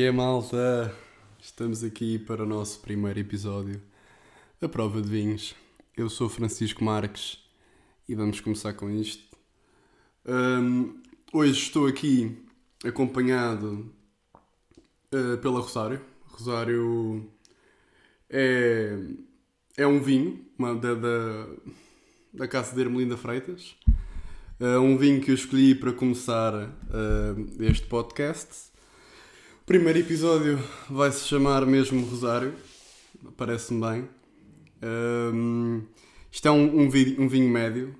que 0.00 0.04
é, 0.04 0.10
malta? 0.10 0.96
Estamos 1.38 1.84
aqui 1.84 2.18
para 2.18 2.44
o 2.44 2.46
nosso 2.46 2.80
primeiro 2.80 3.18
episódio, 3.18 3.82
a 4.58 4.66
prova 4.66 5.02
de 5.02 5.10
vinhos. 5.10 5.54
Eu 5.94 6.08
sou 6.08 6.26
Francisco 6.26 6.82
Marques 6.82 7.38
e 8.08 8.14
vamos 8.14 8.40
começar 8.40 8.72
com 8.72 8.88
isto. 8.88 9.22
Um, 10.24 10.98
hoje 11.30 11.52
estou 11.52 11.86
aqui 11.86 12.34
acompanhado 12.82 13.92
uh, 15.12 15.36
pela 15.36 15.60
Rosário. 15.60 16.00
Rosário 16.28 17.30
é, 18.30 18.98
é 19.76 19.86
um 19.86 20.00
vinho 20.00 20.42
uma, 20.58 20.74
da, 20.76 20.94
da, 20.94 21.46
da 22.32 22.48
Casa 22.48 22.74
de 22.74 22.80
Ermelinda 22.80 23.18
Freitas. 23.18 23.76
Uh, 24.58 24.80
um 24.80 24.96
vinho 24.96 25.20
que 25.20 25.30
eu 25.30 25.34
escolhi 25.34 25.74
para 25.74 25.92
começar 25.92 26.54
uh, 26.54 27.62
este 27.62 27.86
podcast. 27.86 28.69
Primeiro 29.70 30.00
episódio 30.00 30.58
vai 30.88 31.12
se 31.12 31.28
chamar 31.28 31.64
mesmo 31.64 32.04
Rosário, 32.04 32.56
parece-me 33.36 33.80
bem. 33.80 34.08
Uh, 34.82 35.86
isto 36.28 36.48
é 36.48 36.50
um, 36.50 36.80
um, 36.80 36.86
um, 36.86 37.28
vinho 37.28 37.48
médio, 37.48 37.94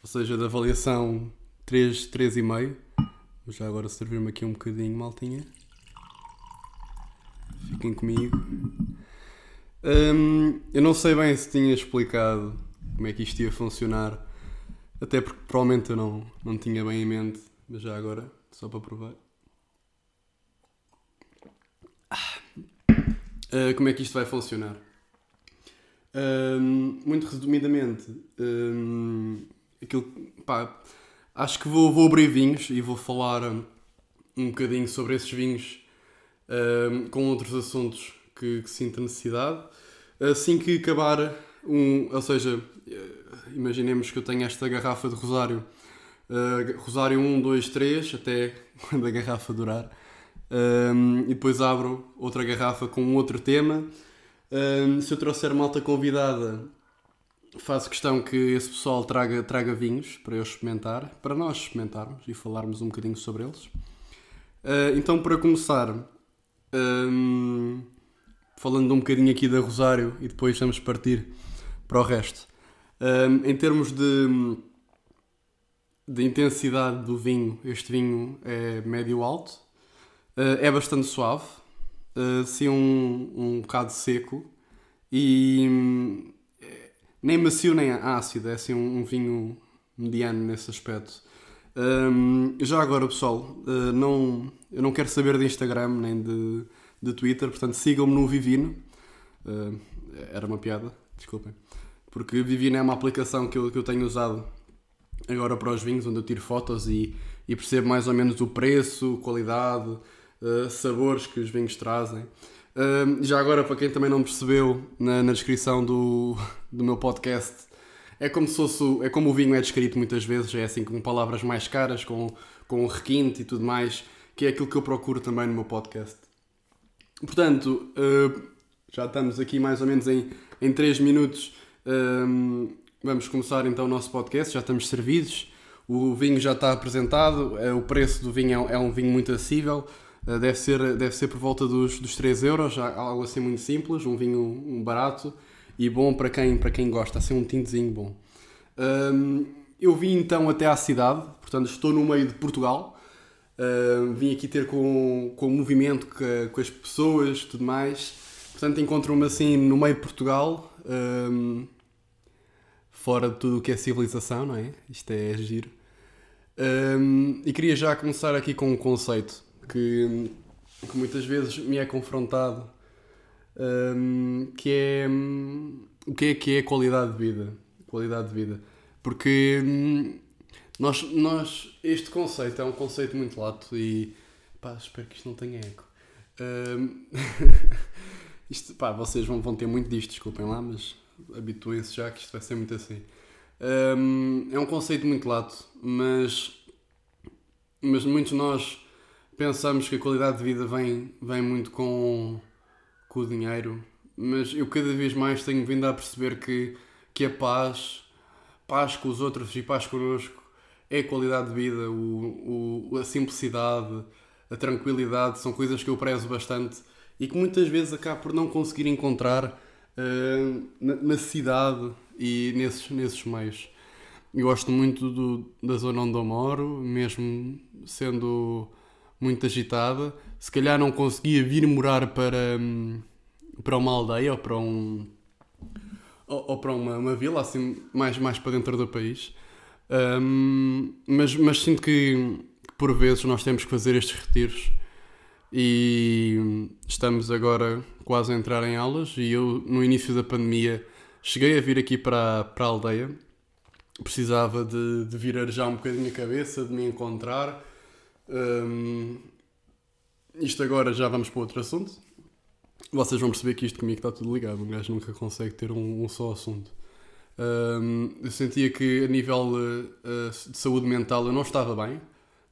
ou 0.00 0.08
seja, 0.08 0.38
de 0.38 0.44
avaliação 0.44 1.32
3, 1.66 2.08
3,5. 2.12 2.76
Vou 3.44 3.52
já 3.52 3.66
agora 3.66 3.88
servir-me 3.88 4.28
aqui 4.28 4.44
um 4.44 4.52
bocadinho, 4.52 4.96
maltinha. 4.96 5.44
Fiquem 7.70 7.92
comigo. 7.92 8.40
Um, 9.82 10.60
eu 10.72 10.80
não 10.80 10.94
sei 10.94 11.12
bem 11.12 11.36
se 11.36 11.50
tinha 11.50 11.74
explicado 11.74 12.54
como 12.94 13.08
é 13.08 13.12
que 13.12 13.24
isto 13.24 13.42
ia 13.42 13.50
funcionar 13.50 14.24
até 15.00 15.20
porque 15.20 15.40
provavelmente 15.48 15.90
eu 15.90 15.96
não, 15.96 16.24
não 16.44 16.56
tinha 16.56 16.84
bem 16.84 17.02
em 17.02 17.04
mente, 17.04 17.40
mas 17.68 17.82
já 17.82 17.96
agora, 17.96 18.30
só 18.52 18.68
para 18.68 18.78
provar. 18.78 19.27
Uh, 23.52 23.74
como 23.74 23.88
é 23.88 23.92
que 23.92 24.02
isto 24.02 24.14
vai 24.14 24.24
funcionar? 24.24 24.76
Uh, 26.14 26.60
muito 26.60 27.26
resumidamente, 27.26 28.10
uh, 28.10 29.46
aquilo, 29.82 30.02
pá, 30.44 30.80
acho 31.34 31.58
que 31.58 31.68
vou, 31.68 31.92
vou 31.92 32.06
abrir 32.06 32.28
vinhos 32.28 32.70
e 32.70 32.80
vou 32.80 32.96
falar 32.96 33.42
um 34.36 34.50
bocadinho 34.50 34.88
sobre 34.88 35.14
esses 35.14 35.30
vinhos 35.30 35.84
com 37.10 37.28
outros 37.28 37.52
assuntos 37.52 38.14
que, 38.34 38.62
que 38.62 38.70
sinto 38.70 39.02
necessidade. 39.02 39.62
Assim 40.18 40.58
que 40.58 40.76
acabar 40.76 41.34
um, 41.64 42.08
ou 42.10 42.22
seja, 42.22 42.58
imaginemos 43.54 44.10
que 44.10 44.18
eu 44.18 44.22
tenho 44.22 44.44
esta 44.44 44.68
garrafa 44.68 45.08
de 45.08 45.14
Rosário, 45.14 45.64
uh, 46.28 46.78
Rosário 46.78 47.20
1, 47.20 47.40
2, 47.40 47.68
3, 47.68 48.14
até 48.14 48.54
quando 48.88 49.06
a 49.06 49.10
garrafa 49.10 49.52
durar, 49.52 49.90
um, 50.50 51.20
e 51.22 51.34
depois 51.34 51.60
abro 51.60 52.06
outra 52.16 52.42
garrafa 52.44 52.88
com 52.88 53.14
outro 53.14 53.38
tema. 53.38 53.84
Um, 54.50 55.00
se 55.00 55.12
eu 55.12 55.18
trouxer 55.18 55.54
malta 55.54 55.80
convidada, 55.80 56.64
faço 57.58 57.90
questão 57.90 58.22
que 58.22 58.36
esse 58.36 58.68
pessoal 58.68 59.04
traga, 59.04 59.42
traga 59.42 59.74
vinhos 59.74 60.16
para 60.18 60.36
eu 60.36 60.42
experimentar, 60.42 61.06
para 61.22 61.34
nós 61.34 61.58
experimentarmos 61.58 62.22
e 62.26 62.34
falarmos 62.34 62.80
um 62.80 62.86
bocadinho 62.88 63.16
sobre 63.16 63.44
eles. 63.44 63.66
Uh, 64.64 64.96
então, 64.96 65.22
para 65.22 65.36
começar, 65.36 65.94
um, 66.72 67.82
falando 68.56 68.92
um 68.92 68.98
bocadinho 68.98 69.30
aqui 69.30 69.48
da 69.48 69.60
Rosário 69.60 70.16
e 70.20 70.28
depois 70.28 70.58
vamos 70.58 70.78
partir 70.78 71.26
para 71.86 72.00
o 72.00 72.02
resto. 72.02 72.46
Em 73.44 73.56
termos 73.56 73.92
de, 73.92 74.56
de 76.06 76.24
intensidade 76.24 77.06
do 77.06 77.16
vinho, 77.16 77.60
este 77.64 77.92
vinho 77.92 78.40
é 78.44 78.80
médio-alto, 78.80 79.52
é 80.60 80.70
bastante 80.70 81.06
suave, 81.06 81.44
uh, 82.16 82.44
sim 82.44 82.68
um, 82.68 83.32
um 83.36 83.60
bocado 83.60 83.92
seco 83.92 84.44
e 85.10 85.66
um, 85.68 86.32
nem 87.22 87.38
macio 87.38 87.74
nem 87.74 87.90
ácido, 87.90 88.48
é 88.48 88.54
assim 88.54 88.74
um, 88.74 88.98
um 88.98 89.04
vinho 89.04 89.56
mediano 89.96 90.44
nesse 90.44 90.70
aspecto. 90.70 91.22
Um, 91.76 92.56
já 92.60 92.82
agora, 92.82 93.06
pessoal, 93.06 93.56
uh, 93.66 93.92
não, 93.92 94.50
eu 94.72 94.82
não 94.82 94.92
quero 94.92 95.08
saber 95.08 95.38
de 95.38 95.44
Instagram 95.44 95.88
nem 95.88 96.22
de, 96.22 96.64
de 97.02 97.12
Twitter, 97.12 97.48
portanto 97.48 97.74
sigam-me 97.74 98.14
no 98.14 98.26
Vivino. 98.26 98.74
Uh, 99.44 99.78
era 100.32 100.46
uma 100.46 100.58
piada, 100.58 100.92
desculpem. 101.16 101.54
Porque 102.10 102.42
Vivina 102.42 102.78
é 102.78 102.82
uma 102.82 102.94
aplicação 102.94 103.48
que 103.48 103.56
eu, 103.58 103.70
que 103.70 103.78
eu 103.78 103.82
tenho 103.82 104.04
usado 104.04 104.44
agora 105.28 105.56
para 105.56 105.70
os 105.70 105.82
vinhos, 105.82 106.06
onde 106.06 106.16
eu 106.16 106.22
tiro 106.22 106.40
fotos 106.40 106.88
e, 106.88 107.14
e 107.46 107.54
percebo 107.54 107.88
mais 107.88 108.08
ou 108.08 108.14
menos 108.14 108.40
o 108.40 108.46
preço, 108.46 109.18
qualidade, 109.22 109.98
uh, 110.42 110.70
sabores 110.70 111.26
que 111.26 111.40
os 111.40 111.50
vinhos 111.50 111.76
trazem. 111.76 112.22
Uh, 112.74 113.22
já 113.22 113.38
agora, 113.38 113.64
para 113.64 113.76
quem 113.76 113.90
também 113.90 114.10
não 114.10 114.22
percebeu, 114.22 114.82
na, 114.98 115.22
na 115.22 115.32
descrição 115.32 115.84
do, 115.84 116.36
do 116.70 116.84
meu 116.84 116.96
podcast, 116.96 117.54
é 118.20 118.28
como 118.28 118.46
se 118.46 118.56
fosse, 118.56 118.84
é 119.02 119.08
como 119.08 119.30
o 119.30 119.34
vinho 119.34 119.54
é 119.54 119.60
descrito 119.60 119.96
muitas 119.98 120.24
vezes, 120.24 120.54
é 120.54 120.64
assim 120.64 120.84
com 120.84 121.00
palavras 121.00 121.42
mais 121.42 121.68
caras, 121.68 122.04
com, 122.04 122.28
com 122.66 122.86
requinte 122.86 123.42
e 123.42 123.44
tudo 123.44 123.64
mais, 123.64 124.04
que 124.36 124.46
é 124.46 124.48
aquilo 124.48 124.66
que 124.66 124.76
eu 124.76 124.82
procuro 124.82 125.20
também 125.20 125.46
no 125.46 125.54
meu 125.54 125.64
podcast. 125.64 126.16
Portanto, 127.20 127.92
uh, 127.96 128.42
já 128.92 129.06
estamos 129.06 129.40
aqui 129.40 129.58
mais 129.58 129.80
ou 129.80 129.86
menos 129.86 130.06
em, 130.06 130.30
em 130.60 130.72
3 130.72 131.00
minutos 131.00 131.52
vamos 133.02 133.28
começar 133.28 133.64
então 133.66 133.84
o 133.84 133.88
nosso 133.88 134.10
podcast, 134.10 134.52
já 134.52 134.60
estamos 134.60 134.88
servidos, 134.88 135.52
o 135.86 136.14
vinho 136.14 136.40
já 136.40 136.52
está 136.52 136.72
apresentado, 136.72 137.56
eh, 137.58 137.72
o 137.72 137.82
preço 137.82 138.22
do 138.22 138.32
vinho 138.32 138.68
é, 138.68 138.74
é 138.74 138.78
um 138.78 138.90
vinho 138.90 139.10
muito 139.10 139.32
acessível, 139.32 139.86
eh, 139.86 139.92
deve 140.24 140.54
ser, 140.54 140.96
deve 140.96 141.14
ser 141.14 141.28
por 141.28 141.38
volta 141.38 141.66
dos, 141.66 141.98
dos 141.98 142.16
3 142.16 142.42
euros, 142.44 142.76
algo 142.78 143.22
assim 143.22 143.40
muito 143.40 143.60
simples, 143.60 144.04
um 144.04 144.16
vinho 144.16 144.40
um 144.40 144.82
barato 144.82 145.32
e 145.78 145.88
bom 145.88 146.12
para 146.12 146.28
quem, 146.28 146.56
para 146.56 146.70
quem 146.70 146.90
gosta, 146.90 147.18
assim 147.18 147.34
um 147.34 147.44
tintezinho 147.44 147.90
bom. 147.90 148.16
Um, 148.76 149.46
eu 149.80 149.94
vim 149.94 150.18
então 150.18 150.48
até 150.50 150.66
à 150.66 150.76
cidade, 150.76 151.22
portanto 151.40 151.66
estou 151.66 151.92
no 151.92 152.04
meio 152.04 152.26
de 152.26 152.34
Portugal, 152.34 152.98
um, 153.58 154.12
vim 154.12 154.32
aqui 154.32 154.48
ter 154.48 154.66
com, 154.66 155.32
com 155.36 155.46
o 155.46 155.50
movimento, 155.50 156.06
com, 156.06 156.48
com 156.52 156.60
as 156.60 156.68
pessoas 156.68 157.44
tudo 157.44 157.64
mais, 157.64 158.14
portanto 158.52 158.80
encontro-me 158.80 159.24
assim 159.24 159.56
no 159.56 159.76
meio 159.76 159.94
de 159.94 160.00
Portugal, 160.00 160.76
um, 160.84 161.66
fora 162.90 163.30
de 163.30 163.36
tudo 163.36 163.58
o 163.58 163.60
que 163.60 163.70
é 163.70 163.76
civilização, 163.76 164.44
não 164.44 164.56
é? 164.56 164.72
Isto 164.90 165.12
é 165.12 165.34
giro. 165.38 165.70
E 167.44 167.52
queria 167.52 167.76
já 167.76 167.94
começar 167.94 168.34
aqui 168.34 168.52
com 168.52 168.72
um 168.72 168.76
conceito 168.76 169.44
que, 169.68 170.30
que 170.90 170.96
muitas 170.96 171.24
vezes 171.24 171.58
me 171.58 171.76
é 171.76 171.86
confrontado, 171.86 172.68
um, 173.56 174.52
que 174.56 174.70
é 174.70 175.08
o 176.06 176.14
que 176.14 176.24
é 176.26 176.34
que 176.34 176.56
é 176.56 176.62
qualidade 176.62 177.12
de 177.12 177.18
vida. 177.18 177.52
Qualidade 177.86 178.28
de 178.28 178.34
vida. 178.34 178.60
Porque 179.02 179.62
hum, 179.64 180.18
nós, 180.78 181.02
nós, 181.12 181.78
este 181.82 182.10
conceito 182.10 182.60
é 182.62 182.64
um 182.64 182.72
conceito 182.72 183.16
muito 183.16 183.40
lato 183.40 183.76
e 183.76 184.14
pá, 184.60 184.74
espero 184.74 185.06
que 185.06 185.16
isto 185.16 185.28
não 185.28 185.34
tenha 185.34 185.58
eco. 185.58 185.84
Um, 186.40 187.06
isto, 188.48 188.74
pá, 188.74 188.92
vocês 188.92 189.26
vão, 189.26 189.40
vão 189.42 189.54
ter 189.54 189.66
muito 189.66 189.88
disto, 189.88 190.10
desculpem 190.10 190.46
lá, 190.46 190.62
mas 190.62 190.94
habituem-se 191.34 191.94
já 191.94 192.10
que 192.10 192.20
isto 192.20 192.32
vai 192.32 192.40
ser 192.40 192.54
muito 192.54 192.74
assim. 192.74 193.02
Um, 193.60 194.48
é 194.52 194.58
um 194.58 194.66
conceito 194.66 195.06
muito 195.06 195.28
lato, 195.28 195.64
mas, 195.82 196.54
mas 197.82 198.04
muitos 198.04 198.30
de 198.30 198.38
nós 198.38 198.78
pensamos 199.38 199.88
que 199.88 199.94
a 199.94 199.98
qualidade 200.00 200.38
de 200.38 200.44
vida 200.44 200.66
vem, 200.66 201.14
vem 201.22 201.40
muito 201.40 201.70
com, 201.70 202.40
com 203.08 203.20
o 203.20 203.26
dinheiro, 203.26 203.82
mas 204.16 204.52
eu 204.52 204.66
cada 204.66 204.92
vez 204.92 205.14
mais 205.14 205.44
tenho 205.44 205.64
vindo 205.64 205.86
a 205.86 205.94
perceber 205.94 206.40
que, 206.40 206.76
que 207.14 207.24
a 207.24 207.30
paz, 207.30 208.02
paz 208.66 208.96
com 208.96 209.08
os 209.08 209.20
outros 209.20 209.54
e 209.54 209.62
paz 209.62 209.86
connosco, 209.86 210.42
é 210.90 210.98
a 210.98 211.04
qualidade 211.04 211.50
de 211.50 211.54
vida, 211.54 211.88
o, 211.88 212.88
o, 212.90 212.98
a 212.98 213.04
simplicidade, 213.04 214.04
a 214.50 214.56
tranquilidade, 214.56 215.38
são 215.38 215.52
coisas 215.52 215.84
que 215.84 215.88
eu 215.88 215.96
prezo 215.96 216.26
bastante 216.28 216.78
e 217.20 217.28
que 217.28 217.36
muitas 217.36 217.68
vezes 217.68 217.92
acabo 217.92 218.20
por 218.22 218.32
não 218.32 218.48
conseguir 218.48 218.88
encontrar 218.88 219.60
uh, 219.96 220.68
na, 220.80 220.96
na, 220.96 221.16
cidade 221.16 221.92
e 222.18 222.52
nesses, 222.56 222.90
nesses 222.90 223.24
meios. 223.24 223.68
Eu 224.34 224.46
gosto 224.46 224.72
muito 224.72 225.10
do, 225.10 225.52
da 225.62 225.76
zona 225.76 226.02
onde 226.02 226.14
eu 226.14 226.24
moro, 226.24 226.80
mesmo 226.80 227.60
sendo 227.86 228.68
muito 229.20 229.46
agitada. 229.46 230.14
Se 230.38 230.50
calhar 230.50 230.78
não 230.78 230.92
conseguia 230.92 231.42
vir 231.42 231.66
morar 231.66 232.08
para, 232.08 232.58
para 233.62 233.76
uma 233.76 233.92
aldeia 233.92 234.32
ou 234.32 234.38
para 234.38 234.56
um 234.56 235.06
ou, 236.26 236.44
ou 236.48 236.58
para 236.58 236.72
uma, 236.72 236.98
uma, 236.98 237.16
vila, 237.16 237.40
assim, 237.40 237.78
mais, 237.92 238.18
mais 238.18 238.38
para 238.38 238.52
dentro 238.52 238.76
do 238.76 238.86
país. 238.86 239.34
Um, 239.90 240.92
mas, 241.06 241.34
mas 241.34 241.62
sinto 241.62 241.80
que, 241.80 242.38
por 242.76 242.94
vezes 242.94 243.24
nós 243.24 243.42
temos 243.42 243.64
que 243.64 243.70
fazer 243.70 243.96
estes 243.96 244.18
retiros 244.20 244.70
e 245.52 246.68
estamos 246.86 247.30
agora 247.30 247.82
quase 248.04 248.32
a 248.32 248.36
entrar 248.36 248.62
em 248.64 248.76
aulas 248.76 249.14
e 249.16 249.32
eu 249.32 249.64
no 249.66 249.82
início 249.82 250.14
da 250.14 250.22
pandemia 250.22 250.86
cheguei 251.22 251.56
a 251.56 251.60
vir 251.60 251.78
aqui 251.78 251.96
para, 251.96 252.44
para 252.44 252.66
a 252.66 252.68
aldeia 252.68 253.10
precisava 254.04 254.64
de, 254.64 255.06
de 255.06 255.16
vir 255.16 255.50
já 255.50 255.66
um 255.66 255.76
bocadinho 255.76 256.08
a 256.08 256.10
cabeça 256.10 256.64
de 256.64 256.72
me 256.72 256.86
encontrar 256.86 257.64
um, 258.28 259.16
isto 260.34 260.62
agora 260.62 260.92
já 260.92 261.08
vamos 261.08 261.30
para 261.30 261.40
outro 261.40 261.60
assunto. 261.60 261.92
Vocês 262.92 263.20
vão 263.20 263.30
perceber 263.30 263.54
que 263.54 263.66
isto 263.66 263.78
comigo 263.78 263.98
está 263.98 264.12
tudo 264.12 264.32
ligado. 264.34 264.62
Um 264.62 264.68
gajo 264.68 264.94
nunca 264.94 265.12
consegue 265.12 265.54
ter 265.54 265.72
um, 265.72 266.04
um 266.04 266.08
só 266.08 266.32
assunto. 266.32 266.70
Um, 267.38 268.10
eu 268.22 268.30
sentia 268.30 268.70
que 268.70 269.04
a 269.04 269.08
nível 269.08 269.52
uh, 269.52 269.84
uh, 269.84 270.50
de 270.50 270.58
saúde 270.58 270.86
mental 270.86 271.26
eu 271.26 271.32
não 271.32 271.42
estava 271.42 271.86
bem. 271.86 272.00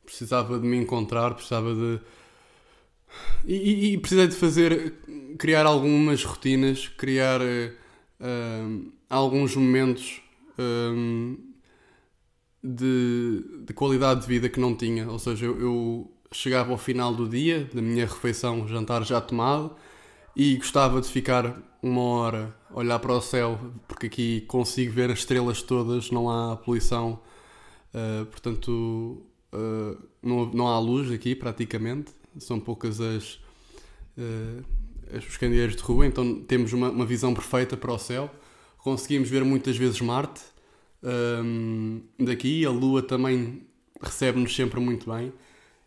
Precisava 0.04 0.58
de 0.58 0.66
me 0.66 0.76
encontrar, 0.76 1.34
precisava 1.34 1.74
de. 1.74 2.00
E, 3.46 3.54
e, 3.54 3.92
e 3.94 3.98
precisei 3.98 4.28
de 4.28 4.34
fazer. 4.34 4.94
criar 5.38 5.66
algumas 5.66 6.22
rotinas, 6.24 6.88
criar 6.88 7.40
uh, 7.40 8.92
alguns 9.08 9.56
momentos 9.56 10.22
de, 12.62 13.44
de, 13.66 13.72
qualidade 13.72 14.22
de 14.22 14.26
vida 14.26 14.48
que 14.48 14.60
não 14.60 14.74
tinha. 14.74 15.08
Ou 15.10 15.18
seja, 15.18 15.46
eu, 15.46 15.60
eu 15.60 16.12
chegava 16.32 16.72
ao 16.72 16.78
final 16.78 17.14
do 17.14 17.28
dia, 17.28 17.68
da 17.72 17.80
minha 17.80 18.06
refeição, 18.06 18.66
jantar 18.66 19.04
já 19.04 19.20
tomado, 19.20 19.74
e 20.34 20.56
gostava 20.56 21.00
de 21.00 21.08
ficar 21.08 21.62
uma 21.82 22.02
hora 22.02 22.56
olhar 22.72 22.98
para 22.98 23.12
o 23.12 23.20
céu, 23.20 23.58
porque 23.88 24.06
aqui 24.06 24.40
consigo 24.42 24.92
ver 24.92 25.10
as 25.10 25.20
estrelas 25.20 25.62
todas, 25.62 26.10
não 26.10 26.28
há 26.28 26.56
poluição, 26.56 27.20
uh, 27.94 28.26
portanto 28.26 29.22
uh, 29.52 29.96
não, 30.22 30.46
não 30.46 30.68
há 30.68 30.78
luz 30.78 31.10
aqui 31.10 31.34
praticamente, 31.34 32.12
são 32.38 32.60
poucas 32.60 33.00
as, 33.00 33.34
uh, 34.18 34.64
os 35.16 35.36
candeeiros 35.36 35.76
de 35.76 35.82
rua, 35.82 36.06
então 36.06 36.40
temos 36.40 36.72
uma, 36.72 36.90
uma 36.90 37.06
visão 37.06 37.32
perfeita 37.32 37.76
para 37.76 37.92
o 37.92 37.98
céu. 37.98 38.30
Conseguimos 38.78 39.28
ver 39.28 39.44
muitas 39.44 39.76
vezes 39.76 40.00
Marte 40.00 40.42
um, 41.06 42.02
daqui, 42.18 42.66
a 42.66 42.70
Lua 42.70 43.02
também 43.02 43.62
recebe-nos 44.00 44.54
sempre 44.54 44.80
muito 44.80 45.10
bem. 45.10 45.32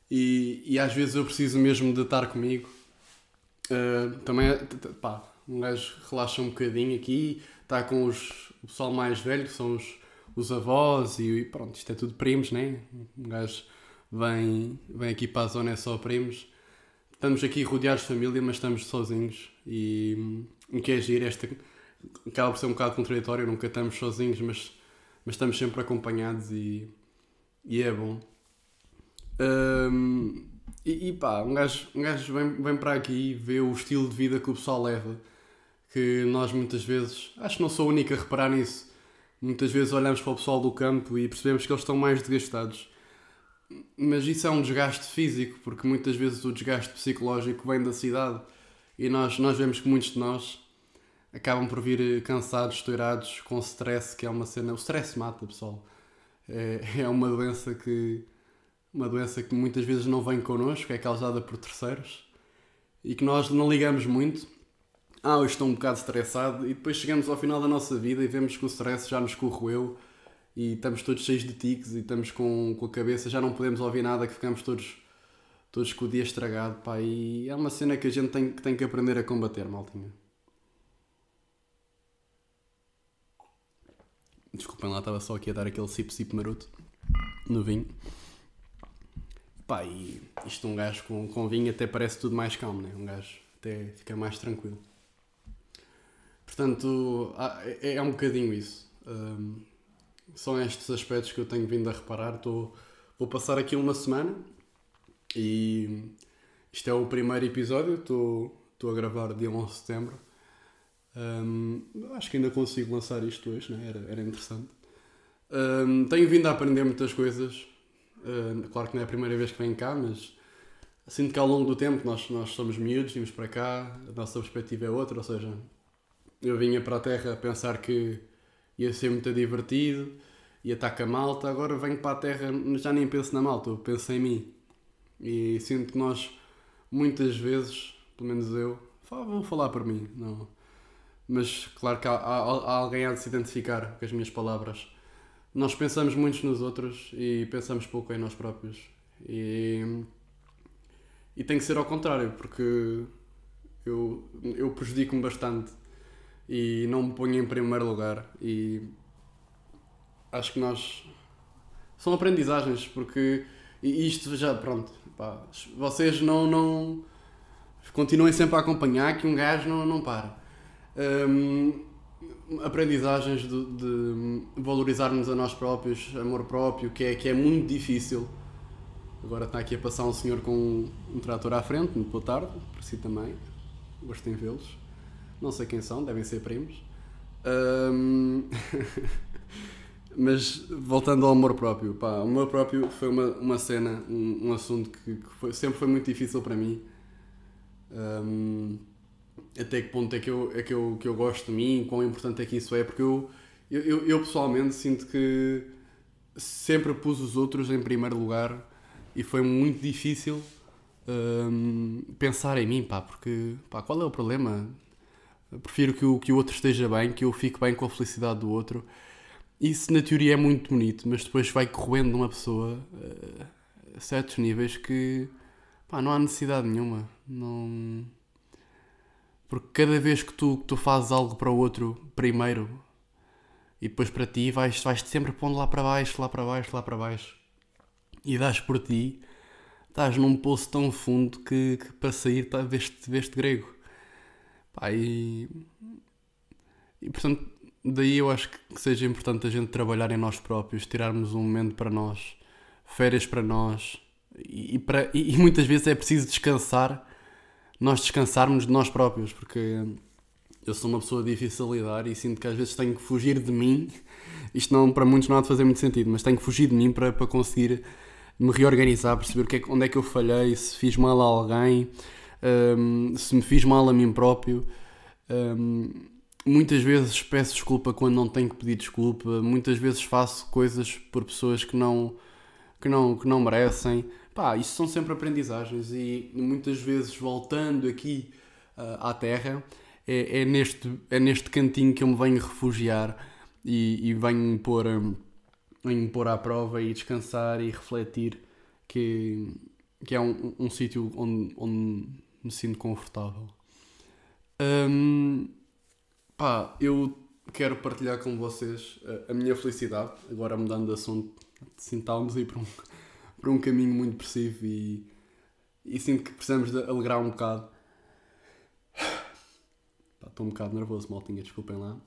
E, 0.09 0.63
e 0.65 0.79
às 0.79 0.93
vezes 0.93 1.15
eu 1.15 1.25
preciso 1.25 1.59
mesmo 1.59 1.93
de 1.93 2.01
estar 2.01 2.27
comigo. 2.27 2.69
Uh, 3.69 4.17
também, 4.19 4.47
é, 4.47 4.55
pá, 5.01 5.23
um 5.47 5.59
gajo 5.59 5.93
relaxa 6.09 6.41
um 6.41 6.49
bocadinho 6.49 6.95
aqui, 6.95 7.41
está 7.61 7.83
com 7.83 8.05
os, 8.05 8.51
o 8.63 8.67
pessoal 8.67 8.91
mais 8.91 9.19
velho, 9.19 9.43
que 9.43 9.51
são 9.51 9.75
os, 9.75 9.95
os 10.35 10.51
avós, 10.51 11.19
e, 11.19 11.23
e 11.23 11.45
pronto, 11.45 11.75
isto 11.75 11.91
é 11.91 11.95
tudo 11.95 12.13
primos, 12.13 12.51
né? 12.51 12.79
Um 13.17 13.29
gajo 13.29 13.63
vem, 14.11 14.79
vem 14.89 15.09
aqui 15.09 15.27
para 15.27 15.43
a 15.43 15.47
zona, 15.47 15.71
é 15.71 15.75
só 15.75 15.97
primos. 15.97 16.47
Estamos 17.13 17.43
aqui 17.43 17.63
rodeados 17.63 18.03
de 18.03 18.07
família, 18.07 18.41
mas 18.41 18.55
estamos 18.55 18.85
sozinhos. 18.85 19.51
E 19.67 20.45
o 20.71 20.81
que 20.81 20.93
é 20.93 21.01
giro, 21.01 21.25
esta 21.25 21.47
acaba 22.25 22.51
por 22.51 22.57
ser 22.57 22.65
um 22.67 22.69
bocado 22.69 22.95
contraditório, 22.95 23.45
nunca 23.45 23.67
estamos 23.67 23.95
sozinhos, 23.95 24.39
mas, 24.41 24.71
mas 25.25 25.35
estamos 25.35 25.57
sempre 25.57 25.81
acompanhados 25.81 26.51
e, 26.51 26.89
e 27.65 27.81
é 27.81 27.91
bom. 27.91 28.19
Um, 29.39 30.47
e, 30.85 31.09
e, 31.09 31.13
pá, 31.13 31.43
um 31.43 31.53
gajo, 31.53 31.87
um 31.95 32.01
gajo 32.01 32.33
vem, 32.33 32.61
vem 32.61 32.77
para 32.77 32.93
aqui 32.93 33.31
e 33.31 33.33
vê 33.33 33.59
o 33.59 33.71
estilo 33.71 34.09
de 34.09 34.15
vida 34.15 34.39
que 34.39 34.49
o 34.49 34.53
pessoal 34.53 34.81
leva. 34.81 35.19
Que 35.91 36.23
nós 36.25 36.51
muitas 36.51 36.83
vezes, 36.83 37.31
acho 37.37 37.57
que 37.57 37.61
não 37.61 37.69
sou 37.69 37.87
a 37.87 37.89
única 37.89 38.13
a 38.13 38.17
reparar 38.17 38.49
nisso, 38.49 38.91
muitas 39.41 39.71
vezes 39.71 39.93
olhamos 39.93 40.21
para 40.21 40.31
o 40.33 40.35
pessoal 40.35 40.61
do 40.61 40.71
campo 40.71 41.17
e 41.17 41.27
percebemos 41.27 41.65
que 41.65 41.71
eles 41.71 41.81
estão 41.81 41.97
mais 41.97 42.21
desgastados. 42.21 42.89
Mas 43.97 44.25
isso 44.25 44.47
é 44.47 44.49
um 44.49 44.61
desgaste 44.61 45.05
físico, 45.05 45.59
porque 45.63 45.87
muitas 45.87 46.15
vezes 46.15 46.43
o 46.45 46.51
desgaste 46.51 46.93
psicológico 46.93 47.67
vem 47.67 47.83
da 47.83 47.93
cidade. 47.93 48.41
E 48.97 49.09
nós, 49.09 49.39
nós 49.39 49.57
vemos 49.57 49.79
que 49.79 49.87
muitos 49.87 50.11
de 50.11 50.19
nós 50.19 50.59
acabam 51.33 51.67
por 51.67 51.81
vir 51.81 52.21
cansados, 52.23 52.77
estourados, 52.77 53.41
com 53.41 53.59
stress, 53.59 54.15
que 54.15 54.25
é 54.25 54.29
uma 54.29 54.45
cena. 54.45 54.71
O 54.73 54.75
stress 54.75 55.17
mata, 55.17 55.45
pessoal. 55.45 55.85
É, 56.47 56.81
é 57.01 57.07
uma 57.07 57.29
doença 57.29 57.73
que 57.75 58.25
uma 58.93 59.07
doença 59.07 59.43
que 59.43 59.53
muitas 59.53 59.85
vezes 59.85 60.05
não 60.05 60.23
vem 60.23 60.41
connosco, 60.41 60.91
é 60.91 60.97
causada 60.97 61.39
por 61.41 61.57
terceiros 61.57 62.27
e 63.03 63.15
que 63.15 63.23
nós 63.23 63.49
não 63.49 63.69
ligamos 63.69 64.05
muito. 64.05 64.47
Ah, 65.21 65.35
eu 65.35 65.45
estou 65.45 65.67
um 65.67 65.73
bocado 65.73 65.99
estressado 65.99 66.65
e 66.65 66.73
depois 66.73 66.97
chegamos 66.97 67.27
ao 67.29 67.37
final 67.37 67.61
da 67.61 67.67
nossa 67.67 67.97
vida 67.97 68.23
e 68.23 68.27
vemos 68.27 68.57
que 68.57 68.63
o 68.65 68.67
stress 68.67 69.09
já 69.09 69.19
nos 69.19 69.35
corroeu 69.35 69.97
e 70.55 70.73
estamos 70.73 71.01
todos 71.03 71.23
cheios 71.23 71.43
de 71.43 71.53
tiques 71.53 71.93
e 71.93 71.99
estamos 71.99 72.31
com, 72.31 72.75
com 72.79 72.85
a 72.85 72.89
cabeça, 72.89 73.29
já 73.29 73.39
não 73.41 73.53
podemos 73.53 73.79
ouvir 73.81 74.01
nada, 74.01 74.27
que 74.27 74.33
ficamos 74.33 74.61
todos, 74.61 74.97
todos 75.71 75.93
com 75.93 76.05
o 76.05 76.07
dia 76.07 76.23
estragado, 76.23 76.81
pá, 76.81 76.99
e 76.99 77.49
é 77.49 77.55
uma 77.55 77.69
cena 77.69 77.97
que 77.97 78.07
a 78.07 78.09
gente 78.09 78.29
tem, 78.29 78.51
tem 78.51 78.75
que 78.75 78.83
aprender 78.83 79.17
a 79.17 79.23
combater, 79.23 79.65
maltinha. 79.65 80.11
Desculpem 84.59 84.89
lá, 84.89 84.99
estava 84.99 85.21
só 85.21 85.37
aqui 85.37 85.49
a 85.49 85.53
dar 85.53 85.65
aquele 85.65 85.87
sip-sip 85.87 86.35
maroto 86.35 86.67
no 87.49 87.63
vinho. 87.63 87.87
Pá, 89.65 89.85
e 89.85 90.21
isto 90.45 90.67
um 90.67 90.75
gajo 90.75 91.01
com, 91.05 91.29
com 91.29 91.47
vinho 91.47 91.71
até 91.71 91.87
parece 91.87 92.19
tudo 92.19 92.35
mais 92.35 92.57
calmo, 92.57 92.81
né? 92.81 92.91
Um 92.93 93.05
gajo 93.05 93.37
até 93.57 93.85
fica 93.95 94.17
mais 94.17 94.37
tranquilo. 94.37 94.77
Portanto, 96.45 97.33
é, 97.81 97.93
é 97.93 98.01
um 98.01 98.11
bocadinho 98.11 98.53
isso. 98.53 98.85
Um, 99.07 99.61
são 100.35 100.61
estes 100.61 100.89
aspectos 100.89 101.31
que 101.31 101.39
eu 101.39 101.45
tenho 101.45 101.65
vindo 101.65 101.89
a 101.89 101.93
reparar. 101.93 102.33
Tô, 102.39 102.73
vou 103.17 103.29
passar 103.29 103.57
aqui 103.57 103.77
uma 103.77 103.93
semana 103.93 104.35
e 105.33 106.03
isto 106.73 106.89
é 106.89 106.93
o 106.93 107.05
primeiro 107.05 107.45
episódio. 107.45 107.93
Estou 107.93 108.91
a 108.91 108.93
gravar 108.93 109.33
dia 109.33 109.49
11 109.49 109.67
de 109.67 109.73
setembro. 109.73 110.19
Um, 111.19 111.81
acho 112.13 112.31
que 112.31 112.37
ainda 112.37 112.49
consigo 112.49 112.93
lançar 112.93 113.23
isto 113.23 113.49
hoje, 113.49 113.73
né? 113.73 113.89
era, 113.89 114.11
era 114.11 114.21
interessante. 114.21 114.69
Um, 115.51 116.05
tenho 116.05 116.29
vindo 116.29 116.47
a 116.47 116.51
aprender 116.51 116.83
muitas 116.83 117.11
coisas 117.11 117.67
claro 118.71 118.89
que 118.89 118.95
não 118.95 119.01
é 119.01 119.05
a 119.05 119.07
primeira 119.07 119.37
vez 119.37 119.51
que 119.51 119.61
venho 119.61 119.75
cá, 119.75 119.95
mas 119.95 120.33
sinto 121.07 121.33
que 121.33 121.39
ao 121.39 121.47
longo 121.47 121.65
do 121.65 121.75
tempo 121.75 122.05
nós, 122.05 122.29
nós 122.29 122.51
somos 122.51 122.77
miúdos, 122.77 123.13
vimos 123.13 123.31
para 123.31 123.47
cá, 123.47 123.99
a 124.07 124.11
nossa 124.11 124.39
perspectiva 124.39 124.85
é 124.85 124.89
outra, 124.89 125.17
ou 125.17 125.23
seja, 125.23 125.53
eu 126.41 126.57
vinha 126.57 126.81
para 126.81 126.97
a 126.97 126.99
Terra 126.99 127.33
a 127.33 127.35
pensar 127.35 127.79
que 127.79 128.19
ia 128.77 128.93
ser 128.93 129.09
muito 129.09 129.33
divertido, 129.33 130.13
ia 130.63 130.73
estar 130.73 130.91
com 130.91 131.03
a 131.03 131.05
malta, 131.05 131.49
agora 131.49 131.77
venho 131.77 131.97
para 131.99 132.11
a 132.11 132.15
Terra, 132.15 132.51
já 132.77 132.93
nem 132.93 133.07
penso 133.07 133.33
na 133.33 133.41
malta, 133.41 133.69
eu 133.69 133.77
penso 133.77 134.11
em 134.11 134.19
mim. 134.19 134.53
E 135.19 135.59
sinto 135.59 135.93
que 135.93 135.97
nós, 135.97 136.31
muitas 136.91 137.37
vezes, 137.37 137.93
pelo 138.17 138.29
menos 138.29 138.53
eu, 138.55 138.79
vou 139.09 139.43
falar 139.43 139.69
por 139.69 139.85
mim, 139.85 140.07
não. 140.15 140.47
Mas 141.29 141.67
claro 141.75 141.99
que 141.99 142.07
há, 142.07 142.13
há, 142.13 142.37
há 142.37 142.73
alguém 142.77 143.05
a 143.05 143.15
se 143.15 143.29
identificar 143.29 143.97
com 143.97 144.03
as 144.03 144.11
minhas 144.11 144.29
palavras 144.29 144.87
nós 145.53 145.73
pensamos 145.73 146.15
muito 146.15 146.45
nos 146.45 146.61
outros 146.61 147.11
e 147.13 147.47
pensamos 147.49 147.85
pouco 147.85 148.13
em 148.13 148.17
nós 148.17 148.33
próprios. 148.33 148.77
E, 149.27 150.03
e 151.35 151.43
tem 151.43 151.57
que 151.57 151.63
ser 151.63 151.77
ao 151.77 151.85
contrário, 151.85 152.31
porque 152.37 153.03
eu, 153.85 154.29
eu 154.43 154.71
prejudico-me 154.71 155.21
bastante 155.21 155.71
e 156.47 156.87
não 156.89 157.03
me 157.03 157.13
ponho 157.13 157.43
em 157.43 157.45
primeiro 157.47 157.85
lugar. 157.85 158.25
E 158.41 158.81
acho 160.31 160.53
que 160.53 160.59
nós. 160.59 161.03
São 161.97 162.13
aprendizagens, 162.13 162.87
porque. 162.87 163.45
E 163.81 164.07
isto 164.07 164.35
já, 164.35 164.53
pronto, 164.53 164.91
pá, 165.17 165.41
vocês 165.77 166.21
não, 166.21 166.47
não. 166.47 167.03
Continuem 167.93 168.31
sempre 168.31 168.55
a 168.55 168.59
acompanhar 168.59 169.17
que 169.17 169.25
um 169.25 169.33
gajo 169.33 169.67
não, 169.67 169.85
não 169.85 170.01
para. 170.01 170.37
Um, 170.99 171.85
aprendizagens 172.61 173.43
de, 173.43 173.65
de 173.65 174.41
valorizarmos 174.57 175.29
a 175.29 175.35
nós 175.35 175.53
próprios, 175.53 176.13
amor 176.17 176.43
próprio, 176.43 176.89
que 176.89 177.03
é, 177.05 177.15
que 177.15 177.29
é 177.29 177.33
muito 177.33 177.67
difícil. 177.67 178.27
Agora 179.23 179.45
está 179.45 179.59
aqui 179.59 179.75
a 179.75 179.77
passar 179.77 180.03
um 180.03 180.11
senhor 180.11 180.41
com 180.41 180.51
um, 180.51 180.91
um 181.15 181.19
trator 181.19 181.53
à 181.53 181.61
frente, 181.61 181.93
muito 181.95 182.11
boa 182.11 182.23
tarde, 182.23 182.51
para 182.73 182.81
si 182.81 182.97
também. 182.97 183.33
Gostei 184.03 184.33
de 184.33 184.41
vê-los. 184.41 184.77
Não 185.41 185.51
sei 185.51 185.65
quem 185.65 185.81
são, 185.81 186.03
devem 186.03 186.23
ser 186.23 186.41
primos. 186.41 186.83
Um... 187.45 188.49
Mas 190.17 190.65
voltando 190.69 191.25
ao 191.25 191.31
amor 191.31 191.53
próprio, 191.53 191.93
pá, 191.93 192.17
o 192.17 192.23
amor 192.23 192.47
próprio 192.47 192.89
foi 192.89 193.07
uma, 193.07 193.27
uma 193.37 193.57
cena, 193.57 194.03
um, 194.09 194.49
um 194.49 194.53
assunto 194.53 194.89
que, 194.89 195.15
que 195.15 195.33
foi, 195.39 195.53
sempre 195.53 195.77
foi 195.77 195.87
muito 195.87 196.05
difícil 196.05 196.41
para 196.41 196.55
mim. 196.55 196.81
Um, 197.91 198.79
até 199.57 199.81
que 199.81 199.89
ponto 199.89 200.15
é 200.15 200.19
que 200.19 200.29
eu, 200.29 200.51
é 200.53 200.61
que 200.61 200.73
eu, 200.73 200.97
que 200.99 201.07
eu 201.07 201.15
gosto 201.15 201.47
de 201.47 201.51
mim, 201.51 201.85
quão 201.87 202.03
importante 202.03 202.41
é 202.41 202.45
que 202.45 202.57
isso 202.57 202.75
é, 202.75 202.83
porque 202.83 203.01
eu, 203.01 203.29
eu, 203.69 204.05
eu 204.07 204.19
pessoalmente 204.19 204.75
sinto 204.75 205.05
que 205.07 205.63
sempre 206.35 206.93
pus 206.93 207.19
os 207.19 207.35
outros 207.37 207.69
em 207.69 207.81
primeiro 207.81 208.17
lugar 208.17 208.67
e 209.15 209.23
foi 209.23 209.41
muito 209.41 209.81
difícil 209.81 210.41
um, 211.07 212.01
pensar 212.17 212.57
em 212.57 212.67
mim, 212.67 212.83
pá, 212.83 213.01
porque 213.01 213.55
pá, 213.69 213.81
qual 213.81 214.01
é 214.01 214.05
o 214.05 214.11
problema? 214.11 214.67
Eu 215.51 215.59
prefiro 215.59 215.93
que 215.93 216.05
o, 216.05 216.19
que 216.19 216.31
o 216.31 216.35
outro 216.35 216.53
esteja 216.55 216.87
bem, 216.87 217.11
que 217.11 217.25
eu 217.25 217.33
fique 217.33 217.59
bem 217.59 217.73
com 217.73 217.85
a 217.85 217.89
felicidade 217.89 218.41
do 218.41 218.49
outro. 218.49 218.85
Isso 219.59 219.91
na 219.91 220.01
teoria 220.01 220.33
é 220.33 220.35
muito 220.37 220.69
bonito, 220.69 221.07
mas 221.09 221.23
depois 221.23 221.49
vai 221.49 221.67
corroendo 221.67 222.11
numa 222.11 222.29
pessoa 222.29 222.79
uh, 222.93 223.45
a 223.97 223.99
certos 223.99 224.37
níveis 224.37 224.77
que 224.77 225.27
pá, 225.87 226.01
não 226.01 226.11
há 226.11 226.19
necessidade 226.19 226.67
nenhuma. 226.67 227.09
Não 227.27 228.05
porque 229.49 229.67
cada 229.73 229.99
vez 229.99 230.23
que 230.23 230.33
tu, 230.33 230.59
que 230.59 230.65
tu 230.65 230.77
fazes 230.77 231.11
algo 231.11 231.35
para 231.35 231.49
o 231.49 231.57
outro 231.57 232.11
primeiro 232.15 232.81
e 233.81 233.89
depois 233.89 234.09
para 234.09 234.25
ti, 234.25 234.51
vais, 234.51 234.81
vais 234.83 235.01
sempre 235.01 235.31
pondo 235.31 235.57
lá 235.57 235.67
para 235.67 235.83
baixo, 235.83 236.21
lá 236.21 236.29
para 236.29 236.45
baixo, 236.45 236.69
lá 236.73 236.81
para 236.81 236.95
baixo 236.95 237.39
e 238.23 238.37
dás 238.37 238.59
por 238.59 238.79
ti, 238.79 239.21
estás 239.89 240.17
num 240.17 240.35
poço 240.35 240.69
tão 240.69 240.91
fundo 240.91 241.39
que, 241.39 241.77
que 241.77 241.93
para 241.93 242.11
sair 242.11 242.43
tá, 242.49 242.61
veste, 242.61 243.09
veste 243.09 243.35
grego. 243.35 243.73
Pá, 244.73 244.91
e, 244.91 245.49
e 247.01 247.09
portanto, 247.09 247.47
daí 247.83 248.17
eu 248.17 248.29
acho 248.29 248.49
que 248.49 248.79
seja 248.79 249.05
importante 249.05 249.47
a 249.47 249.49
gente 249.49 249.69
trabalhar 249.69 250.11
em 250.11 250.17
nós 250.17 250.39
próprios, 250.39 250.85
tirarmos 250.85 251.33
um 251.33 251.41
momento 251.41 251.75
para 251.75 251.89
nós, 251.89 252.35
férias 252.85 253.25
para 253.25 253.41
nós, 253.41 253.99
e, 254.37 254.75
e, 254.75 254.79
para, 254.79 255.09
e, 255.13 255.33
e 255.33 255.37
muitas 255.37 255.65
vezes 255.65 255.87
é 255.87 255.95
preciso 255.95 256.27
descansar, 256.27 257.07
nós 257.79 258.01
descansarmos 258.01 258.65
de 258.65 258.71
nós 258.71 258.89
próprios, 258.89 259.31
porque 259.31 259.83
eu 260.65 260.73
sou 260.73 260.89
uma 260.89 260.99
pessoa 260.99 261.23
difícil 261.23 261.71
a 261.71 261.75
lidar 261.75 262.07
e 262.07 262.15
sinto 262.15 262.41
que 262.41 262.47
às 262.47 262.55
vezes 262.55 262.75
tenho 262.75 262.95
que 262.95 263.01
fugir 263.01 263.39
de 263.39 263.51
mim. 263.51 263.89
Isto 264.53 264.73
não, 264.73 264.91
para 264.91 265.05
muitos 265.05 265.29
não 265.29 265.37
há 265.37 265.41
de 265.41 265.47
fazer 265.47 265.63
muito 265.63 265.79
sentido, 265.79 266.09
mas 266.09 266.21
tenho 266.21 266.37
que 266.37 266.43
fugir 266.43 266.67
de 266.67 266.75
mim 266.75 266.91
para, 266.91 267.13
para 267.13 267.25
conseguir 267.25 267.83
me 268.37 268.51
reorganizar, 268.51 269.17
perceber 269.17 269.45
que 269.47 269.57
é, 269.57 269.61
onde 269.69 269.85
é 269.85 269.89
que 269.89 269.97
eu 269.97 270.03
falhei, 270.03 270.55
se 270.55 270.75
fiz 270.77 270.95
mal 270.95 271.19
a 271.21 271.23
alguém, 271.23 271.89
um, 272.77 273.15
se 273.17 273.35
me 273.35 273.41
fiz 273.41 273.63
mal 273.63 273.87
a 273.89 273.93
mim 273.93 274.11
próprio. 274.13 274.65
Um, 275.29 275.91
muitas 276.45 276.81
vezes 276.81 277.21
peço 277.21 277.53
desculpa 277.53 277.93
quando 277.93 278.15
não 278.15 278.27
tenho 278.27 278.49
que 278.49 278.55
pedir 278.55 278.75
desculpa, 278.75 279.41
muitas 279.41 279.77
vezes 279.77 280.01
faço 280.03 280.47
coisas 280.49 280.97
por 281.11 281.23
pessoas 281.23 281.63
que 281.63 281.75
não, 281.75 282.15
que 282.81 282.89
não, 282.89 283.17
que 283.17 283.27
não 283.27 283.39
merecem. 283.39 284.05
Pá, 284.33 284.55
isso 284.55 284.75
são 284.75 284.87
sempre 284.87 285.13
aprendizagens 285.13 285.91
e 285.91 286.31
muitas 286.33 286.79
vezes 286.79 287.15
voltando 287.15 287.87
aqui 287.87 288.31
uh, 288.77 288.97
à 288.99 289.13
Terra 289.13 289.63
é, 290.07 290.41
é, 290.41 290.45
neste, 290.45 290.91
é 291.09 291.19
neste 291.19 291.49
cantinho 291.49 291.93
que 291.93 292.03
eu 292.03 292.07
me 292.07 292.15
venho 292.15 292.35
refugiar 292.35 293.17
e, 293.65 294.09
e 294.09 294.13
venho 294.13 294.57
pôr. 294.59 294.87
Um, 294.87 295.15
em 295.83 296.07
pôr 296.07 296.27
à 296.27 296.37
prova 296.37 296.81
e 296.81 296.93
descansar 296.93 297.61
e 297.61 297.69
refletir, 297.69 298.39
que, 298.87 299.47
que 300.05 300.15
é 300.15 300.19
um, 300.19 300.53
um 300.59 300.69
sítio 300.69 301.11
onde, 301.15 301.53
onde 301.57 302.09
me 302.43 302.51
sinto 302.51 302.77
confortável. 302.77 303.47
Um, 304.61 305.47
pá, 306.35 306.75
eu 306.81 307.17
quero 307.53 307.77
partilhar 307.77 308.19
com 308.19 308.37
vocês 308.37 308.99
a, 309.27 309.31
a, 309.31 309.33
minha 309.33 309.55
felicidade, 309.55 310.11
agora 310.29 310.57
mudando 310.57 310.87
de 310.87 310.93
assunto, 310.93 311.33
sintámos 311.77 312.35
aí 312.35 312.45
para 312.45 312.59
um, 312.59 312.65
para 313.39 313.49
um 313.49 313.59
caminho 313.59 313.93
muito 313.93 314.11
depressivo 314.11 314.65
e, 314.65 315.05
e 315.85 315.99
sinto 315.99 316.23
que 316.23 316.33
precisamos 316.33 316.71
de 316.71 316.81
alegrar 316.83 317.19
um 317.19 317.29
bocado. 317.29 317.67
Estou 320.27 320.45
um 320.45 320.49
bocado 320.49 320.75
nervoso, 320.75 321.07
maltinha, 321.09 321.41
desculpem 321.41 321.77
lá. 321.77 321.97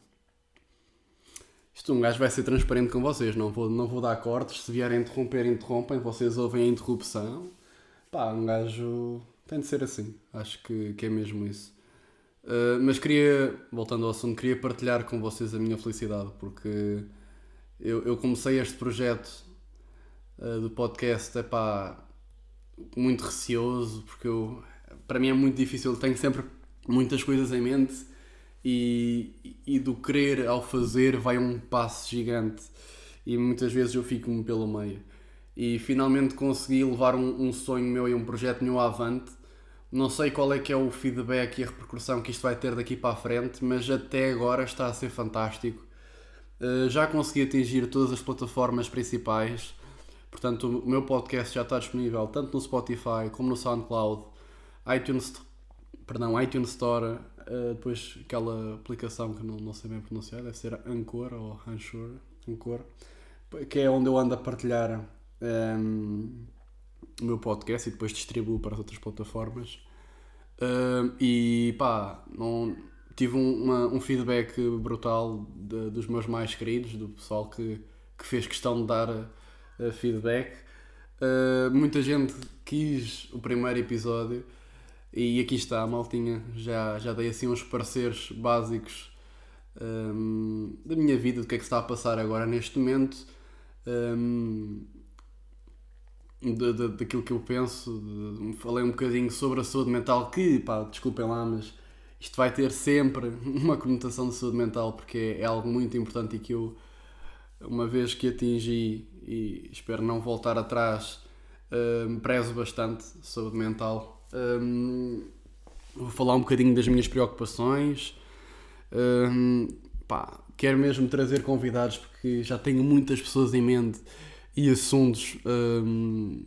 Isto 1.74 1.94
um 1.94 2.00
gajo 2.00 2.18
vai 2.18 2.30
ser 2.30 2.42
transparente 2.42 2.90
com 2.92 3.00
vocês, 3.00 3.34
não 3.34 3.50
vou, 3.50 3.68
não 3.68 3.88
vou 3.88 4.00
dar 4.00 4.16
cortes, 4.16 4.62
se 4.62 4.70
vierem 4.70 5.00
interromper, 5.00 5.46
interrompem, 5.46 5.98
vocês 5.98 6.36
ouvem 6.36 6.64
a 6.64 6.66
interrupção. 6.66 7.50
Pá, 8.10 8.32
um 8.32 8.44
gajo 8.44 9.20
tem 9.46 9.60
de 9.60 9.66
ser 9.66 9.82
assim, 9.82 10.14
acho 10.32 10.62
que, 10.62 10.92
que 10.94 11.06
é 11.06 11.08
mesmo 11.08 11.46
isso. 11.46 11.74
Uh, 12.44 12.80
mas 12.82 12.98
queria, 12.98 13.54
voltando 13.72 14.04
ao 14.04 14.10
assunto, 14.10 14.36
queria 14.38 14.60
partilhar 14.60 15.04
com 15.04 15.20
vocês 15.20 15.54
a 15.54 15.58
minha 15.58 15.78
felicidade, 15.78 16.30
porque 16.38 17.04
eu, 17.80 18.02
eu 18.04 18.16
comecei 18.16 18.60
este 18.60 18.76
projeto 18.76 19.44
uh, 20.42 20.60
do 20.60 20.68
podcast, 20.70 21.38
é 21.38 21.42
pá, 21.42 22.04
muito 22.96 23.24
receoso, 23.24 24.02
porque 24.02 24.26
eu, 24.26 24.62
para 25.06 25.18
mim 25.18 25.28
é 25.28 25.32
muito 25.32 25.56
difícil, 25.56 25.96
tenho 25.96 26.16
sempre 26.16 26.42
muitas 26.86 27.22
coisas 27.22 27.52
em 27.52 27.60
mente 27.60 27.94
e, 28.64 29.56
e 29.66 29.78
do 29.78 29.94
querer 29.94 30.46
ao 30.46 30.62
fazer 30.62 31.16
vai 31.16 31.38
um 31.38 31.58
passo 31.58 32.10
gigante 32.10 32.62
e 33.24 33.38
muitas 33.38 33.72
vezes 33.72 33.94
eu 33.94 34.02
fico-me 34.02 34.42
pelo 34.42 34.66
meio. 34.66 35.00
E 35.56 35.78
finalmente 35.78 36.34
consegui 36.34 36.82
levar 36.82 37.14
um, 37.14 37.48
um, 37.48 37.52
sonho 37.52 37.84
meu 37.84 38.08
e 38.08 38.14
um 38.14 38.24
projeto 38.24 38.64
meu 38.64 38.80
avante. 38.80 39.30
Não 39.90 40.08
sei 40.08 40.30
qual 40.30 40.52
é 40.52 40.58
que 40.58 40.72
é 40.72 40.76
o 40.76 40.90
feedback 40.90 41.58
e 41.58 41.64
a 41.64 41.66
repercussão 41.66 42.22
que 42.22 42.30
isto 42.30 42.42
vai 42.42 42.56
ter 42.56 42.74
daqui 42.74 42.96
para 42.96 43.10
a 43.10 43.16
frente, 43.16 43.62
mas 43.62 43.88
até 43.90 44.32
agora 44.32 44.64
está 44.64 44.86
a 44.86 44.94
ser 44.94 45.10
fantástico. 45.10 45.86
Uh, 46.58 46.88
já 46.88 47.06
consegui 47.06 47.42
atingir 47.42 47.86
todas 47.88 48.12
as 48.12 48.22
plataformas 48.22 48.88
principais, 48.88 49.74
portanto 50.32 50.66
o 50.66 50.88
meu 50.88 51.02
podcast 51.02 51.54
já 51.54 51.62
está 51.62 51.78
disponível 51.78 52.26
tanto 52.26 52.52
no 52.52 52.60
Spotify 52.60 53.30
como 53.30 53.48
no 53.48 53.56
SoundCloud, 53.56 54.24
iTunes, 54.96 55.34
perdão, 56.04 56.40
iTunes 56.42 56.70
Store, 56.70 57.20
Uh, 57.42 57.74
depois 57.74 58.18
aquela 58.24 58.74
aplicação 58.74 59.34
que 59.34 59.44
não, 59.44 59.56
não 59.56 59.72
sei 59.72 59.90
bem 59.90 60.00
pronunciar, 60.00 60.42
deve 60.42 60.56
ser 60.56 60.74
Anchor 60.86 61.32
ou 61.34 61.60
Anchor, 61.66 62.10
Anchor, 62.48 62.80
que 63.68 63.80
é 63.80 63.90
onde 63.90 64.08
eu 64.08 64.16
ando 64.16 64.34
a 64.34 64.36
partilhar 64.36 65.00
um, 65.00 65.04
ehm, 65.40 66.46
o 67.20 67.24
meu 67.24 67.38
podcast 67.38 67.88
e 67.88 67.92
depois 67.92 68.12
distribuo 68.12 68.60
para 68.60 68.74
as 68.74 68.78
outras 68.78 68.98
plataformas. 68.98 69.80
Uh, 70.58 71.12
e 71.18 71.74
pá, 71.78 72.24
não, 72.36 72.76
tive 73.16 73.36
um, 73.36 73.64
uma, 73.64 73.86
um 73.88 74.00
feedback 74.00 74.60
brutal 74.78 75.46
de, 75.56 75.90
dos 75.90 76.06
meus 76.06 76.26
mais 76.26 76.54
queridos, 76.54 76.94
do 76.94 77.08
pessoal 77.08 77.50
que, 77.50 77.80
que 78.16 78.24
fez 78.24 78.46
questão 78.46 78.80
de 78.80 78.86
dar 78.86 79.08
feedback. 79.92 80.56
Uh, 81.20 81.70
muita 81.74 82.02
gente 82.02 82.34
quis 82.64 83.28
o 83.32 83.38
primeiro 83.38 83.78
episódio 83.78 84.44
e 85.12 85.40
aqui 85.40 85.56
está, 85.56 85.82
a 85.82 85.86
maltinha. 85.86 86.42
Já, 86.56 86.98
já 86.98 87.12
dei 87.12 87.28
assim 87.28 87.46
uns 87.46 87.62
pareceres 87.62 88.32
básicos 88.32 89.12
um, 89.80 90.74
da 90.84 90.96
minha 90.96 91.16
vida, 91.18 91.40
do 91.42 91.46
que 91.46 91.54
é 91.54 91.58
que 91.58 91.64
está 91.64 91.78
a 91.78 91.82
passar 91.82 92.18
agora 92.18 92.46
neste 92.46 92.78
momento, 92.78 93.26
um, 93.86 94.84
de, 96.40 96.72
de, 96.72 96.88
daquilo 96.88 97.22
que 97.22 97.32
eu 97.32 97.40
penso. 97.40 98.00
De, 98.00 98.54
falei 98.54 98.82
um 98.82 98.90
bocadinho 98.90 99.30
sobre 99.30 99.60
a 99.60 99.64
saúde 99.64 99.90
mental, 99.90 100.30
que, 100.30 100.58
pá, 100.60 100.82
desculpem 100.84 101.26
lá, 101.26 101.44
mas 101.44 101.74
isto 102.18 102.36
vai 102.36 102.52
ter 102.52 102.70
sempre 102.70 103.28
uma 103.44 103.76
conotação 103.76 104.28
de 104.28 104.34
saúde 104.34 104.56
mental, 104.56 104.94
porque 104.94 105.18
é, 105.18 105.40
é 105.42 105.44
algo 105.44 105.68
muito 105.68 105.96
importante 105.96 106.36
e 106.36 106.38
que 106.38 106.54
eu, 106.54 106.74
uma 107.60 107.86
vez 107.86 108.14
que 108.14 108.28
atingi 108.28 109.06
e 109.26 109.68
espero 109.72 110.02
não 110.02 110.20
voltar 110.20 110.58
atrás, 110.58 111.20
um, 112.06 112.18
prezo 112.20 112.54
bastante 112.54 113.04
saúde 113.22 113.56
mental 113.56 114.22
um, 114.32 115.24
vou 115.94 116.10
falar 116.10 116.34
um 116.34 116.40
bocadinho 116.40 116.74
das 116.74 116.88
minhas 116.88 117.06
preocupações. 117.06 118.16
Um, 118.90 119.68
pá, 120.08 120.40
quero 120.56 120.78
mesmo 120.78 121.08
trazer 121.08 121.42
convidados 121.42 121.98
porque 121.98 122.42
já 122.42 122.58
tenho 122.58 122.82
muitas 122.82 123.20
pessoas 123.20 123.54
em 123.54 123.62
mente 123.62 124.00
e 124.56 124.68
assuntos 124.70 125.36
um, 125.46 126.42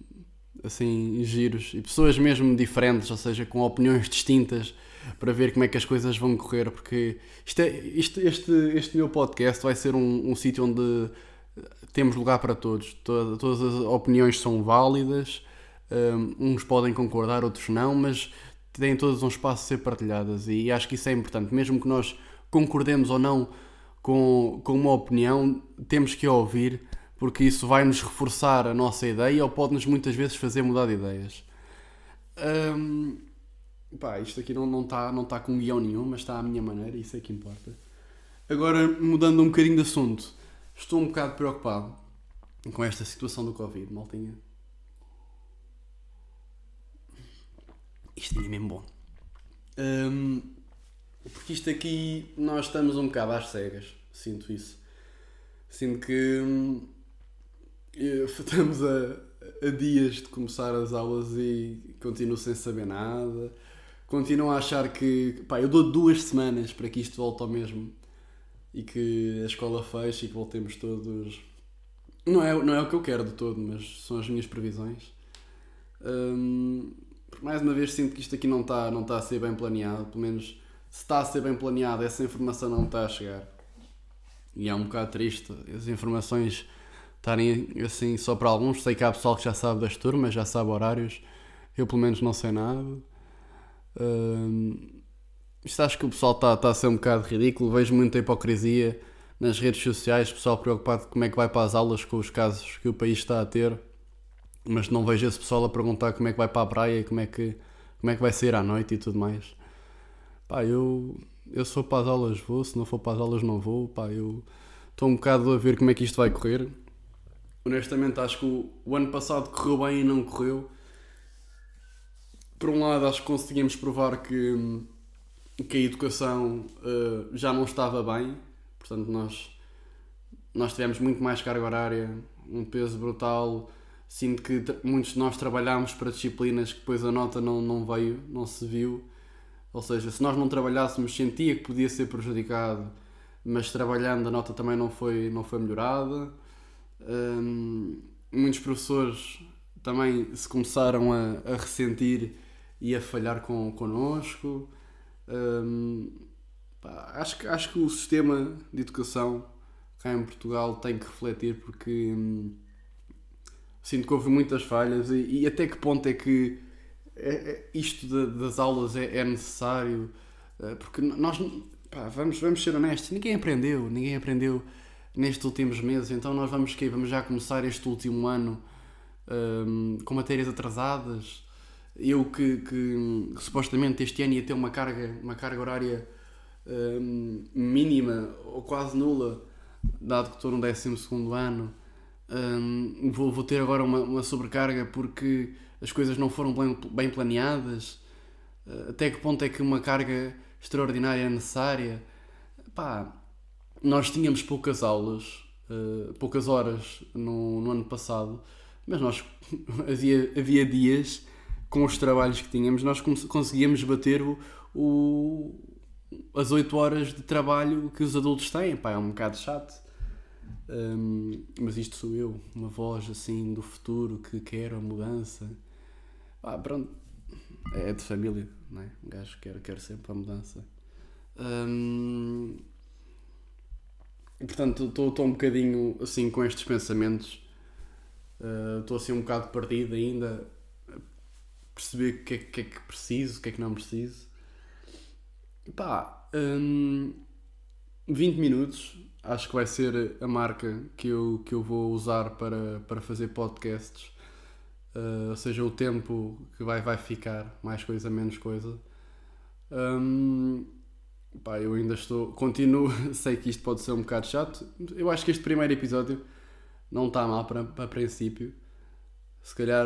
assim 0.64 1.22
giros 1.24 1.72
e 1.74 1.82
pessoas 1.82 2.18
mesmo 2.18 2.56
diferentes, 2.56 3.10
ou 3.10 3.18
seja, 3.18 3.46
com 3.46 3.62
opiniões 3.62 4.10
distintas 4.10 4.74
para 5.20 5.32
ver 5.32 5.54
como 5.54 5.64
é 5.64 5.68
que 5.68 5.78
as 5.78 5.86
coisas 5.86 6.18
vão 6.18 6.36
correr, 6.36 6.72
porque 6.72 7.18
isto 7.46 7.60
é, 7.62 7.70
isto, 7.70 8.20
este, 8.20 8.52
este 8.76 8.98
meu 8.98 9.08
podcast 9.08 9.62
vai 9.62 9.76
ser 9.76 9.94
um, 9.94 10.32
um 10.32 10.36
sítio 10.36 10.64
onde 10.64 11.12
temos 11.94 12.16
lugar 12.16 12.40
para 12.40 12.56
todos, 12.56 12.94
todas, 13.04 13.38
todas 13.38 13.62
as 13.62 13.74
opiniões 13.82 14.40
são 14.40 14.64
válidas 14.64 15.42
uns 16.40 16.64
podem 16.64 16.94
concordar, 16.94 17.44
outros 17.44 17.70
não, 17.70 17.94
mas 17.96 18.32
têm 18.74 18.96
todos 18.96 19.24
um 19.24 19.28
espaço 19.28 19.64
a 19.64 19.68
ser 19.68 19.78
partilhadas 19.84 20.48
e 20.48 20.72
acho 20.72 20.88
que 20.88 20.96
isso 20.96 21.08
é 21.10 21.12
importante. 21.12 21.54
Mesmo 21.54 21.80
que 21.80 21.88
nós 21.88 22.18
concordemos 22.50 23.10
ou 23.10 23.20
não 23.20 23.50
com, 24.02 24.62
com 24.64 24.74
uma 24.74 24.92
opinião, 24.92 25.62
temos 25.88 26.16
que 26.16 26.26
a 26.26 26.32
ouvir 26.32 26.82
porque 27.18 27.44
isso 27.44 27.68
vai 27.68 27.86
nos 27.86 28.02
reforçar 28.02 28.68
a 28.68 28.74
nossa 28.74 29.08
ideia 29.08 29.44
ou 29.44 29.50
pode-nos 29.50 29.86
muitas 29.86 30.16
vezes 30.16 30.36
fazer 30.36 30.62
mudar 30.62 30.88
de 30.88 30.94
ideias. 30.94 31.44
Um, 32.38 33.18
pá, 33.98 34.20
isto 34.20 34.40
aqui 34.40 34.54
não 34.54 34.82
está 34.82 35.12
não 35.12 35.24
tá 35.24 35.40
com 35.40 35.58
guião 35.58 35.80
nenhum, 35.80 36.06
mas 36.06 36.22
está 36.22 36.38
à 36.38 36.44
minha 36.44 36.62
maneira, 36.62 36.98
isso 36.98 37.16
é 37.16 37.20
que 37.20 37.32
importa. 37.32 37.72
Agora, 38.50 38.88
mudando 38.88 39.42
um 39.42 39.46
bocadinho 39.46 39.76
de 39.76 39.82
assunto, 39.82 40.34
estou 40.76 41.00
um 41.00 41.08
bocado 41.08 41.36
preocupado 41.36 41.96
com 42.74 42.84
esta 42.84 43.06
situação 43.06 43.46
do 43.46 43.54
Covid, 43.54 43.92
maltinha. 43.94 44.34
Isto 48.16 48.40
é 48.40 48.48
mesmo 48.48 48.68
bom. 48.68 48.86
Um, 49.78 50.42
porque 51.32 51.54
isto 51.54 51.70
aqui 51.70 52.34
nós 52.38 52.68
estamos 52.68 52.96
um 52.96 53.08
bocado 53.08 53.34
às 53.34 53.48
cegas. 53.50 53.94
Sinto 54.12 54.52
isso. 54.54 54.80
Sinto 55.70 56.06
que 56.06 56.40
hum, 56.40 56.88
estamos 57.94 58.82
a, 58.82 59.68
a, 59.68 59.70
dias 59.70 60.16
de 60.16 60.24
começar 60.24 60.74
as 60.74 60.94
aulas 60.94 61.34
e 61.34 61.96
continuo 62.02 62.38
sem 62.38 62.56
saber 62.56 62.86
nada. 62.86 63.54
Continuo 64.08 64.50
a 64.52 64.58
achar 64.58 64.92
que. 64.94 65.44
Pá, 65.48 65.60
eu 65.60 65.68
dou 65.68 65.92
duas 65.92 66.24
semanas 66.24 66.72
para 66.72 66.90
que 66.90 67.02
isto 67.02 67.18
volte 67.18 67.42
ao 67.42 67.50
mesmo 67.50 67.94
e 68.76 68.84
que 68.84 69.42
a 69.42 69.46
escola 69.46 69.82
feche 69.82 70.26
e 70.26 70.28
que 70.28 70.36
voltemos 70.36 70.76
todos. 70.76 71.40
Não 72.26 72.44
é, 72.44 72.54
não 72.54 72.76
é 72.76 72.82
o 72.82 72.90
que 72.90 72.94
eu 72.94 73.02
quero 73.02 73.24
de 73.24 73.32
todo, 73.32 73.58
mas 73.58 74.02
são 74.02 74.20
as 74.20 74.28
minhas 74.28 74.46
previsões. 74.46 75.14
Um, 76.02 76.92
mais 77.42 77.62
uma 77.62 77.74
vez 77.74 77.94
sinto 77.94 78.14
que 78.14 78.20
isto 78.20 78.36
aqui 78.36 78.48
não 78.48 78.62
está 78.62 78.92
não 78.92 79.04
tá 79.04 79.18
a 79.18 79.22
ser 79.22 79.40
bem 79.40 79.56
planeado, 79.56 80.06
pelo 80.06 80.22
menos 80.22 80.60
se 80.90 81.02
está 81.04 81.20
a 81.20 81.26
ser 81.26 81.42
bem 81.42 81.56
planeado, 81.56 82.04
essa 82.04 82.22
informação 82.24 82.70
não 82.70 82.84
está 82.84 83.06
a 83.06 83.08
chegar. 83.08 83.48
E 84.54 84.68
é 84.68 84.76
um 84.76 84.84
bocado 84.84 85.10
triste, 85.10 85.54
as 85.74 85.88
informações 85.88 86.68
estarem 87.16 87.70
assim 87.84 88.18
só 88.18 88.36
para 88.36 88.50
alguns. 88.50 88.84
Sei 88.84 88.94
que 88.94 89.06
há 89.06 89.12
pessoal 89.12 89.38
que 89.38 89.44
já 89.44 89.54
sabe 89.54 89.80
das 89.80 89.96
turmas, 89.96 90.34
já 90.34 90.44
sabe 90.44 90.70
horários. 90.70 91.22
Eu 91.78 91.88
pelo 91.88 92.02
menos 92.02 92.22
não 92.22 92.34
sei 92.34 92.52
nada. 92.52 92.82
Uh, 93.96 95.04
isto 95.66 95.82
acho 95.82 95.98
que 95.98 96.06
o 96.06 96.10
pessoal 96.10 96.34
está 96.34 96.56
tá 96.56 96.70
a 96.70 96.74
ser 96.76 96.88
um 96.88 96.94
bocado 96.94 97.28
ridículo. 97.28 97.72
Vejo 97.72 97.94
muita 97.94 98.20
hipocrisia 98.20 99.02
nas 99.40 99.60
redes 99.60 99.82
sociais, 99.82 100.32
pessoal 100.32 100.60
preocupado 100.60 101.08
como 101.08 101.26
é 101.26 101.30
que 101.30 101.36
vai 101.36 101.50
para 101.50 101.64
as 101.64 101.74
aulas 101.74 102.06
com 102.06 102.18
os 102.18 102.30
casos 102.30 102.78
que 102.78 102.88
o 102.88 102.94
país 102.94 103.18
está 103.18 103.42
a 103.42 103.46
ter, 103.46 103.78
mas 104.64 104.90
não 104.90 105.04
vejo 105.04 105.28
esse 105.28 105.40
pessoal 105.40 105.66
a 105.66 105.70
perguntar 105.70 106.14
como 106.14 106.28
é 106.30 106.32
que 106.32 106.38
vai 106.38 106.48
para 106.48 106.62
a 106.62 106.66
praia, 106.66 107.04
como 107.04 107.20
é 107.20 107.26
que, 107.26 107.58
como 108.00 108.12
é 108.12 108.16
que 108.16 108.22
vai 108.22 108.32
sair 108.32 108.56
à 108.56 108.64
noite 108.64 108.94
e 108.94 108.98
tudo 108.98 109.18
mais. 109.18 109.56
Pá, 110.48 110.64
eu, 110.64 111.20
eu 111.52 111.66
se 111.66 111.74
for 111.74 111.84
para 111.84 112.04
as 112.04 112.08
aulas 112.08 112.40
vou, 112.40 112.64
se 112.64 112.78
não 112.78 112.86
for 112.86 113.00
para 113.00 113.14
as 113.14 113.20
aulas 113.20 113.42
não 113.42 113.60
vou, 113.60 113.88
pá, 113.90 114.08
eu 114.12 114.44
estou 114.92 115.10
um 115.10 115.16
bocado 115.16 115.52
a 115.52 115.58
ver 115.58 115.78
como 115.78 115.90
é 115.90 115.94
que 115.96 116.04
isto 116.04 116.18
vai 116.18 116.30
correr. 116.30 116.70
Honestamente 117.66 118.20
acho 118.20 118.40
que 118.40 118.46
o, 118.46 118.70
o 118.86 118.96
ano 118.96 119.12
passado 119.12 119.50
correu 119.50 119.80
bem 119.80 120.02
e 120.02 120.04
não 120.04 120.24
correu. 120.24 120.70
Por 122.60 122.70
um 122.70 122.80
lado 122.80 123.08
acho 123.08 123.22
que 123.22 123.28
conseguimos 123.28 123.76
provar 123.76 124.22
que, 124.22 124.86
que 125.64 125.78
a 125.78 125.82
educação 125.82 126.66
uh, 126.84 127.36
já 127.36 127.54
não 127.54 127.64
estava 127.64 128.04
bem, 128.04 128.36
Portanto, 128.88 129.12
nós, 129.12 129.50
nós 130.54 130.72
tivemos 130.74 131.00
muito 131.00 131.22
mais 131.24 131.42
carga 131.42 131.66
horária, 131.66 132.16
um 132.48 132.64
peso 132.64 133.00
brutal. 133.00 133.72
Sinto 134.08 134.44
que 134.44 134.64
muitos 134.84 135.14
de 135.14 135.20
nós 135.20 135.38
trabalhámos 135.38 135.94
para 135.94 136.12
disciplinas 136.12 136.72
que 136.72 136.80
depois 136.80 137.04
a 137.04 137.12
nota 137.12 137.42
não, 137.42 137.62
não 137.62 137.84
veio, 137.84 138.22
não 138.30 138.46
se 138.46 138.66
viu. 138.66 139.04
Ou 139.74 139.82
seja, 139.82 140.12
se 140.12 140.22
nós 140.22 140.38
não 140.38 140.48
trabalhássemos, 140.48 141.16
sentia 141.16 141.56
que 141.56 141.64
podia 141.64 141.90
ser 141.90 142.08
prejudicado, 142.08 142.92
mas 143.44 143.72
trabalhando 143.72 144.28
a 144.28 144.32
nota 144.32 144.54
também 144.54 144.78
não 144.78 144.90
foi, 144.92 145.32
não 145.32 145.44
foi 145.44 145.60
melhorada. 145.60 146.32
Hum, 147.02 148.02
muitos 148.32 148.60
professores 148.60 149.40
também 149.82 150.34
se 150.36 150.48
começaram 150.48 151.12
a, 151.12 151.54
a 151.54 151.56
ressentir 151.58 152.36
e 152.80 152.96
a 152.96 153.02
falhar 153.02 153.42
com, 153.42 153.72
connosco. 153.72 154.70
Hum, 155.28 156.12
Pá, 156.86 157.14
acho, 157.16 157.40
que, 157.40 157.48
acho 157.48 157.74
que 157.74 157.80
o 157.80 157.90
sistema 157.90 158.56
de 158.72 158.82
educação 158.82 159.44
cá 160.00 160.14
em 160.14 160.24
Portugal 160.24 160.76
tem 160.76 161.00
que 161.00 161.06
refletir 161.06 161.56
porque 161.62 162.14
hum, 162.16 162.56
sinto 163.82 164.08
que 164.08 164.14
houve 164.14 164.30
muitas 164.30 164.62
falhas 164.62 165.10
e, 165.10 165.42
e 165.42 165.48
até 165.48 165.68
que 165.68 165.78
ponto 165.78 166.08
é 166.08 166.14
que 166.14 166.60
é, 167.16 167.30
é, 167.30 167.70
isto 167.74 168.08
de, 168.08 168.40
das 168.40 168.60
aulas 168.60 168.96
é, 168.96 169.18
é 169.18 169.24
necessário 169.24 170.12
é, 170.60 170.76
porque 170.76 171.02
nós 171.02 171.40
pá, 171.90 172.08
vamos, 172.10 172.40
vamos 172.40 172.64
ser 172.64 172.76
honestos, 172.76 173.10
ninguém 173.10 173.34
aprendeu, 173.34 173.90
ninguém 173.90 174.16
aprendeu 174.16 174.62
nestes 175.16 175.44
últimos 175.46 175.82
meses, 175.82 176.12
então 176.12 176.34
nós 176.36 176.52
vamos 176.52 176.76
que 176.76 176.88
vamos 176.88 177.10
já 177.10 177.24
começar 177.24 177.64
este 177.66 177.88
último 177.90 178.28
ano 178.28 178.62
um, 179.28 179.98
com 180.06 180.14
matérias 180.14 180.48
atrasadas. 180.48 181.45
Eu 181.98 182.26
que, 182.26 182.58
que, 182.58 183.34
supostamente 183.40 184.04
este 184.04 184.22
ano 184.24 184.34
ia 184.34 184.44
ter 184.44 184.54
uma 184.54 184.70
carga, 184.70 185.18
uma 185.24 185.36
carga 185.36 185.62
horária 185.62 186.08
um, 186.68 187.46
mínima 187.54 188.36
ou 188.46 188.62
quase 188.62 188.98
nula, 188.98 189.46
dado 190.02 190.32
que 190.32 190.36
estou 190.36 190.52
no 190.52 190.60
12 190.60 190.90
ano, 191.34 191.74
um, 192.30 193.12
vou, 193.12 193.32
vou 193.32 193.44
ter 193.44 193.62
agora 193.62 193.84
uma, 193.84 194.00
uma, 194.00 194.24
sobrecarga 194.24 194.86
porque 194.86 195.54
as 195.82 195.92
coisas 195.92 196.18
não 196.18 196.30
foram 196.30 196.54
bem, 196.54 196.78
bem 196.92 197.10
planeadas. 197.10 198.00
Uh, 198.66 198.90
até 198.90 199.12
que 199.12 199.18
ponto 199.18 199.44
é 199.46 199.50
que 199.50 199.62
uma 199.62 199.80
carga 199.80 200.36
extraordinária 200.60 201.22
é 201.22 201.30
necessária? 201.30 202.04
Pá, 202.74 203.16
nós 203.82 204.10
tínhamos 204.10 204.42
poucas 204.42 204.82
aulas, 204.82 205.46
uh, 205.70 206.14
poucas 206.16 206.48
horas 206.48 207.04
no, 207.14 207.62
no, 207.62 207.72
ano 207.72 207.86
passado, 207.86 208.42
mas 208.88 209.00
nós 209.00 209.24
havia, 209.88 210.34
havia 210.36 210.66
dias 210.66 211.26
com 211.76 211.84
os 211.84 211.98
trabalhos 211.98 212.40
que 212.40 212.48
tínhamos, 212.48 212.84
nós 212.84 213.02
conseguíamos 213.02 213.84
bater 213.84 214.22
o, 214.22 214.40
o, 214.74 215.54
as 216.34 216.50
8 216.50 216.78
horas 216.78 217.14
de 217.14 217.22
trabalho 217.22 217.92
que 217.94 218.02
os 218.02 218.16
adultos 218.16 218.50
têm. 218.50 218.78
Pá, 218.78 218.92
é 218.92 218.98
um 218.98 219.10
bocado 219.10 219.36
chato. 219.36 219.84
Um, 220.70 221.44
mas 221.60 221.78
isto 221.78 221.98
sou 221.98 222.14
eu, 222.14 222.40
uma 222.56 222.70
voz 222.70 223.10
assim 223.10 223.54
do 223.54 223.62
futuro 223.62 224.20
que 224.20 224.40
quer 224.40 224.74
a 224.74 224.80
mudança. 224.80 225.52
Ah, 226.42 226.58
pronto, 226.58 226.96
é 227.74 227.92
de 227.92 228.02
família, 228.02 228.48
não 228.72 228.82
é? 228.82 228.90
Um 229.04 229.10
gajo 229.10 229.38
quer, 229.42 229.60
quer 229.60 229.78
sempre 229.82 230.10
a 230.14 230.16
mudança. 230.16 230.66
Um, 231.38 232.56
e, 234.40 234.46
portanto, 234.46 234.86
estou 234.86 235.26
um 235.26 235.32
bocadinho 235.32 235.98
assim 236.00 236.32
com 236.32 236.42
estes 236.46 236.64
pensamentos. 236.64 237.46
Estou 238.80 238.96
uh, 238.96 239.02
assim 239.02 239.12
um 239.12 239.20
bocado 239.20 239.50
perdido 239.50 239.94
ainda. 239.94 240.55
Perceber 241.76 242.22
o 242.22 242.24
que, 242.24 242.34
é, 242.34 242.38
que 242.38 242.62
é 242.62 242.64
que 242.64 242.80
preciso, 242.82 243.40
o 243.40 243.42
que 243.44 243.50
é 243.50 243.52
que 243.52 243.62
não 243.62 243.74
preciso. 243.74 244.28
Pá, 245.76 246.28
hum, 246.34 247.14
20 248.08 248.38
minutos 248.38 248.98
acho 249.26 249.48
que 249.50 249.56
vai 249.56 249.66
ser 249.66 250.18
a 250.22 250.28
marca 250.28 250.84
que 250.96 251.08
eu, 251.08 251.42
que 251.46 251.54
eu 251.54 251.62
vou 251.62 251.92
usar 251.92 252.32
para, 252.32 252.80
para 252.88 253.02
fazer 253.02 253.30
podcasts. 253.30 254.12
Uh, 254.96 255.32
ou 255.32 255.36
seja, 255.36 255.64
o 255.64 255.72
tempo 255.72 256.40
que 256.56 256.64
vai, 256.64 256.82
vai 256.82 256.98
ficar, 256.98 257.60
mais 257.62 257.84
coisa, 257.84 258.10
menos 258.10 258.38
coisa. 258.38 258.80
Um, 259.72 260.66
pá, 261.44 261.60
eu 261.60 261.74
ainda 261.74 261.96
estou. 261.96 262.32
Continuo, 262.34 262.90
sei 263.14 263.36
que 263.36 263.50
isto 263.50 263.62
pode 263.64 263.82
ser 263.82 263.92
um 263.92 264.02
bocado 264.02 264.28
chato. 264.28 264.66
Eu 264.96 265.10
acho 265.12 265.26
que 265.26 265.32
este 265.32 265.44
primeiro 265.44 265.74
episódio 265.74 266.24
não 266.90 267.08
está 267.08 267.28
mal 267.28 267.46
para, 267.46 267.64
para 267.64 267.88
princípio. 267.88 268.54
Se 269.46 269.54
calhar 269.54 269.86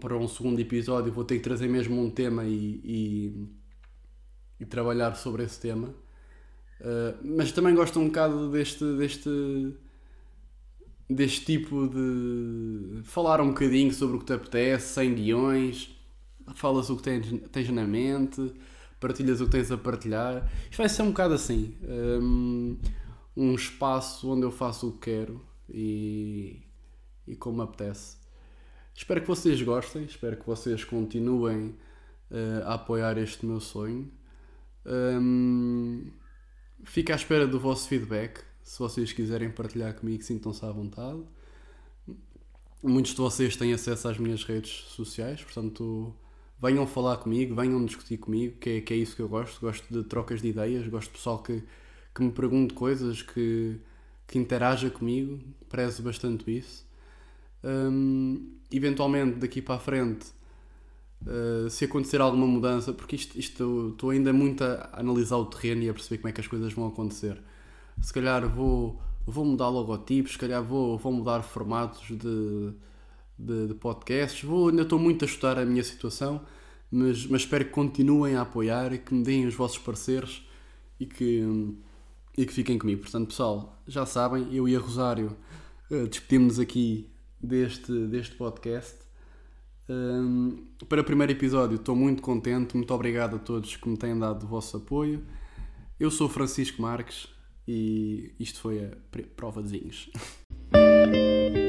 para 0.00 0.16
um 0.16 0.26
segundo 0.26 0.58
episódio 0.58 1.12
vou 1.12 1.22
ter 1.22 1.36
que 1.36 1.44
trazer 1.44 1.68
mesmo 1.68 2.02
um 2.02 2.08
tema 2.10 2.44
e, 2.44 2.80
e 2.82 3.46
e 4.58 4.64
trabalhar 4.64 5.14
sobre 5.16 5.44
esse 5.44 5.60
tema. 5.60 5.88
Uh, 6.80 7.16
mas 7.36 7.52
também 7.52 7.74
gosto 7.74 7.98
um 7.98 8.06
bocado 8.06 8.50
deste, 8.50 8.84
deste, 8.96 9.74
deste 11.08 11.44
tipo 11.44 11.88
de. 11.88 13.02
falar 13.04 13.40
um 13.40 13.48
bocadinho 13.48 13.92
sobre 13.92 14.16
o 14.16 14.18
que 14.18 14.26
te 14.26 14.32
apetece, 14.32 14.94
sem 14.94 15.14
guiões, 15.14 15.94
falas 16.54 16.90
o 16.90 16.96
que 16.96 17.02
tens, 17.02 17.26
tens 17.50 17.68
na 17.70 17.86
mente, 17.86 18.52
partilhas 19.00 19.40
o 19.40 19.46
que 19.46 19.52
tens 19.52 19.70
a 19.70 19.78
partilhar. 19.78 20.50
Isto 20.64 20.78
vai 20.78 20.88
ser 20.88 21.02
um 21.02 21.08
bocado 21.08 21.34
assim. 21.34 21.76
Um, 21.82 22.78
um 23.36 23.54
espaço 23.54 24.30
onde 24.30 24.44
eu 24.44 24.50
faço 24.50 24.88
o 24.88 24.92
que 24.92 25.10
quero 25.10 25.42
e, 25.68 26.62
e 27.26 27.36
como 27.36 27.62
apetece. 27.62 28.16
Espero 28.96 29.20
que 29.20 29.26
vocês 29.26 29.60
gostem, 29.60 30.04
espero 30.04 30.38
que 30.38 30.46
vocês 30.46 30.82
continuem 30.82 31.76
uh, 32.30 32.64
a 32.64 32.74
apoiar 32.74 33.18
este 33.18 33.44
meu 33.44 33.60
sonho. 33.60 34.10
Um, 34.86 36.10
fico 36.82 37.12
à 37.12 37.14
espera 37.14 37.46
do 37.46 37.60
vosso 37.60 37.86
feedback. 37.88 38.40
Se 38.62 38.78
vocês 38.78 39.12
quiserem 39.12 39.50
partilhar 39.50 39.94
comigo, 39.94 40.22
sintam-se 40.22 40.64
à 40.64 40.72
vontade. 40.72 41.22
Muitos 42.82 43.12
de 43.12 43.18
vocês 43.18 43.54
têm 43.54 43.74
acesso 43.74 44.08
às 44.08 44.16
minhas 44.16 44.42
redes 44.44 44.72
sociais, 44.88 45.44
portanto, 45.44 46.14
venham 46.58 46.86
falar 46.86 47.18
comigo, 47.18 47.54
venham 47.54 47.84
discutir 47.84 48.16
comigo, 48.16 48.56
que 48.58 48.70
é, 48.70 48.80
que 48.80 48.94
é 48.94 48.96
isso 48.96 49.14
que 49.14 49.20
eu 49.20 49.28
gosto. 49.28 49.60
Gosto 49.60 49.92
de 49.92 50.08
trocas 50.08 50.40
de 50.40 50.48
ideias, 50.48 50.88
gosto 50.88 51.08
de 51.08 51.18
pessoal 51.18 51.42
que, 51.42 51.62
que 52.14 52.22
me 52.22 52.32
pergunte 52.32 52.72
coisas, 52.72 53.20
que, 53.20 53.78
que 54.26 54.38
interaja 54.38 54.88
comigo, 54.88 55.38
prezo 55.68 56.02
bastante 56.02 56.50
isso. 56.50 56.85
Um, 57.66 58.52
eventualmente, 58.70 59.38
daqui 59.38 59.60
para 59.60 59.74
a 59.74 59.78
frente, 59.78 60.26
Uh, 61.22 61.68
se 61.70 61.86
acontecer 61.86 62.20
alguma 62.20 62.46
mudança, 62.46 62.92
porque 62.92 63.16
isto, 63.16 63.38
isto 63.38 63.90
estou 63.92 64.10
ainda 64.10 64.32
muito 64.32 64.62
a 64.62 64.90
analisar 64.92 65.36
o 65.38 65.46
terreno 65.46 65.82
e 65.82 65.88
a 65.88 65.94
perceber 65.94 66.18
como 66.18 66.28
é 66.28 66.32
que 66.32 66.40
as 66.40 66.46
coisas 66.46 66.72
vão 66.72 66.86
acontecer. 66.86 67.40
Se 68.00 68.12
calhar 68.12 68.48
vou, 68.48 69.00
vou 69.26 69.44
mudar 69.44 69.68
logotipos, 69.68 70.32
se 70.32 70.38
calhar 70.38 70.62
vou, 70.62 70.96
vou 70.98 71.12
mudar 71.12 71.42
formatos 71.42 72.06
de, 72.06 72.72
de, 73.36 73.68
de 73.68 73.74
podcasts, 73.74 74.44
vou, 74.44 74.68
ainda 74.68 74.82
estou 74.82 74.98
muito 74.98 75.24
a 75.24 75.26
estudar 75.26 75.58
a 75.58 75.64
minha 75.64 75.82
situação, 75.82 76.42
mas, 76.90 77.26
mas 77.26 77.40
espero 77.40 77.64
que 77.64 77.70
continuem 77.72 78.36
a 78.36 78.42
apoiar 78.42 78.92
e 78.92 78.98
que 78.98 79.12
me 79.12 79.24
deem 79.24 79.46
os 79.46 79.54
vossos 79.54 79.78
parceiros 79.78 80.46
e 81.00 81.06
que, 81.06 81.42
e 82.38 82.46
que 82.46 82.52
fiquem 82.52 82.78
comigo. 82.78 83.00
Portanto, 83.00 83.28
pessoal, 83.28 83.82
já 83.88 84.06
sabem, 84.06 84.54
eu 84.54 84.68
e 84.68 84.76
a 84.76 84.78
Rosário 84.78 85.36
uh, 85.90 86.06
despedimos-nos 86.06 86.60
aqui 86.60 87.10
deste, 87.46 87.92
deste 88.06 88.34
podcast. 88.36 88.96
Um, 89.88 90.66
para 90.88 91.00
o 91.00 91.04
primeiro 91.04 91.32
episódio 91.32 91.76
estou 91.76 91.94
muito 91.94 92.20
contente, 92.20 92.74
muito 92.74 92.92
obrigado 92.92 93.36
a 93.36 93.38
todos 93.38 93.76
que 93.76 93.88
me 93.88 93.96
têm 93.96 94.18
dado 94.18 94.44
o 94.44 94.46
vosso 94.46 94.76
apoio. 94.76 95.22
Eu 95.98 96.10
sou 96.10 96.28
Francisco 96.28 96.82
Marques 96.82 97.28
e 97.66 98.34
isto 98.38 98.60
foi 98.60 98.84
a 98.84 98.90
prova 99.36 99.62
de 99.62 99.78
vinhos. 99.78 100.10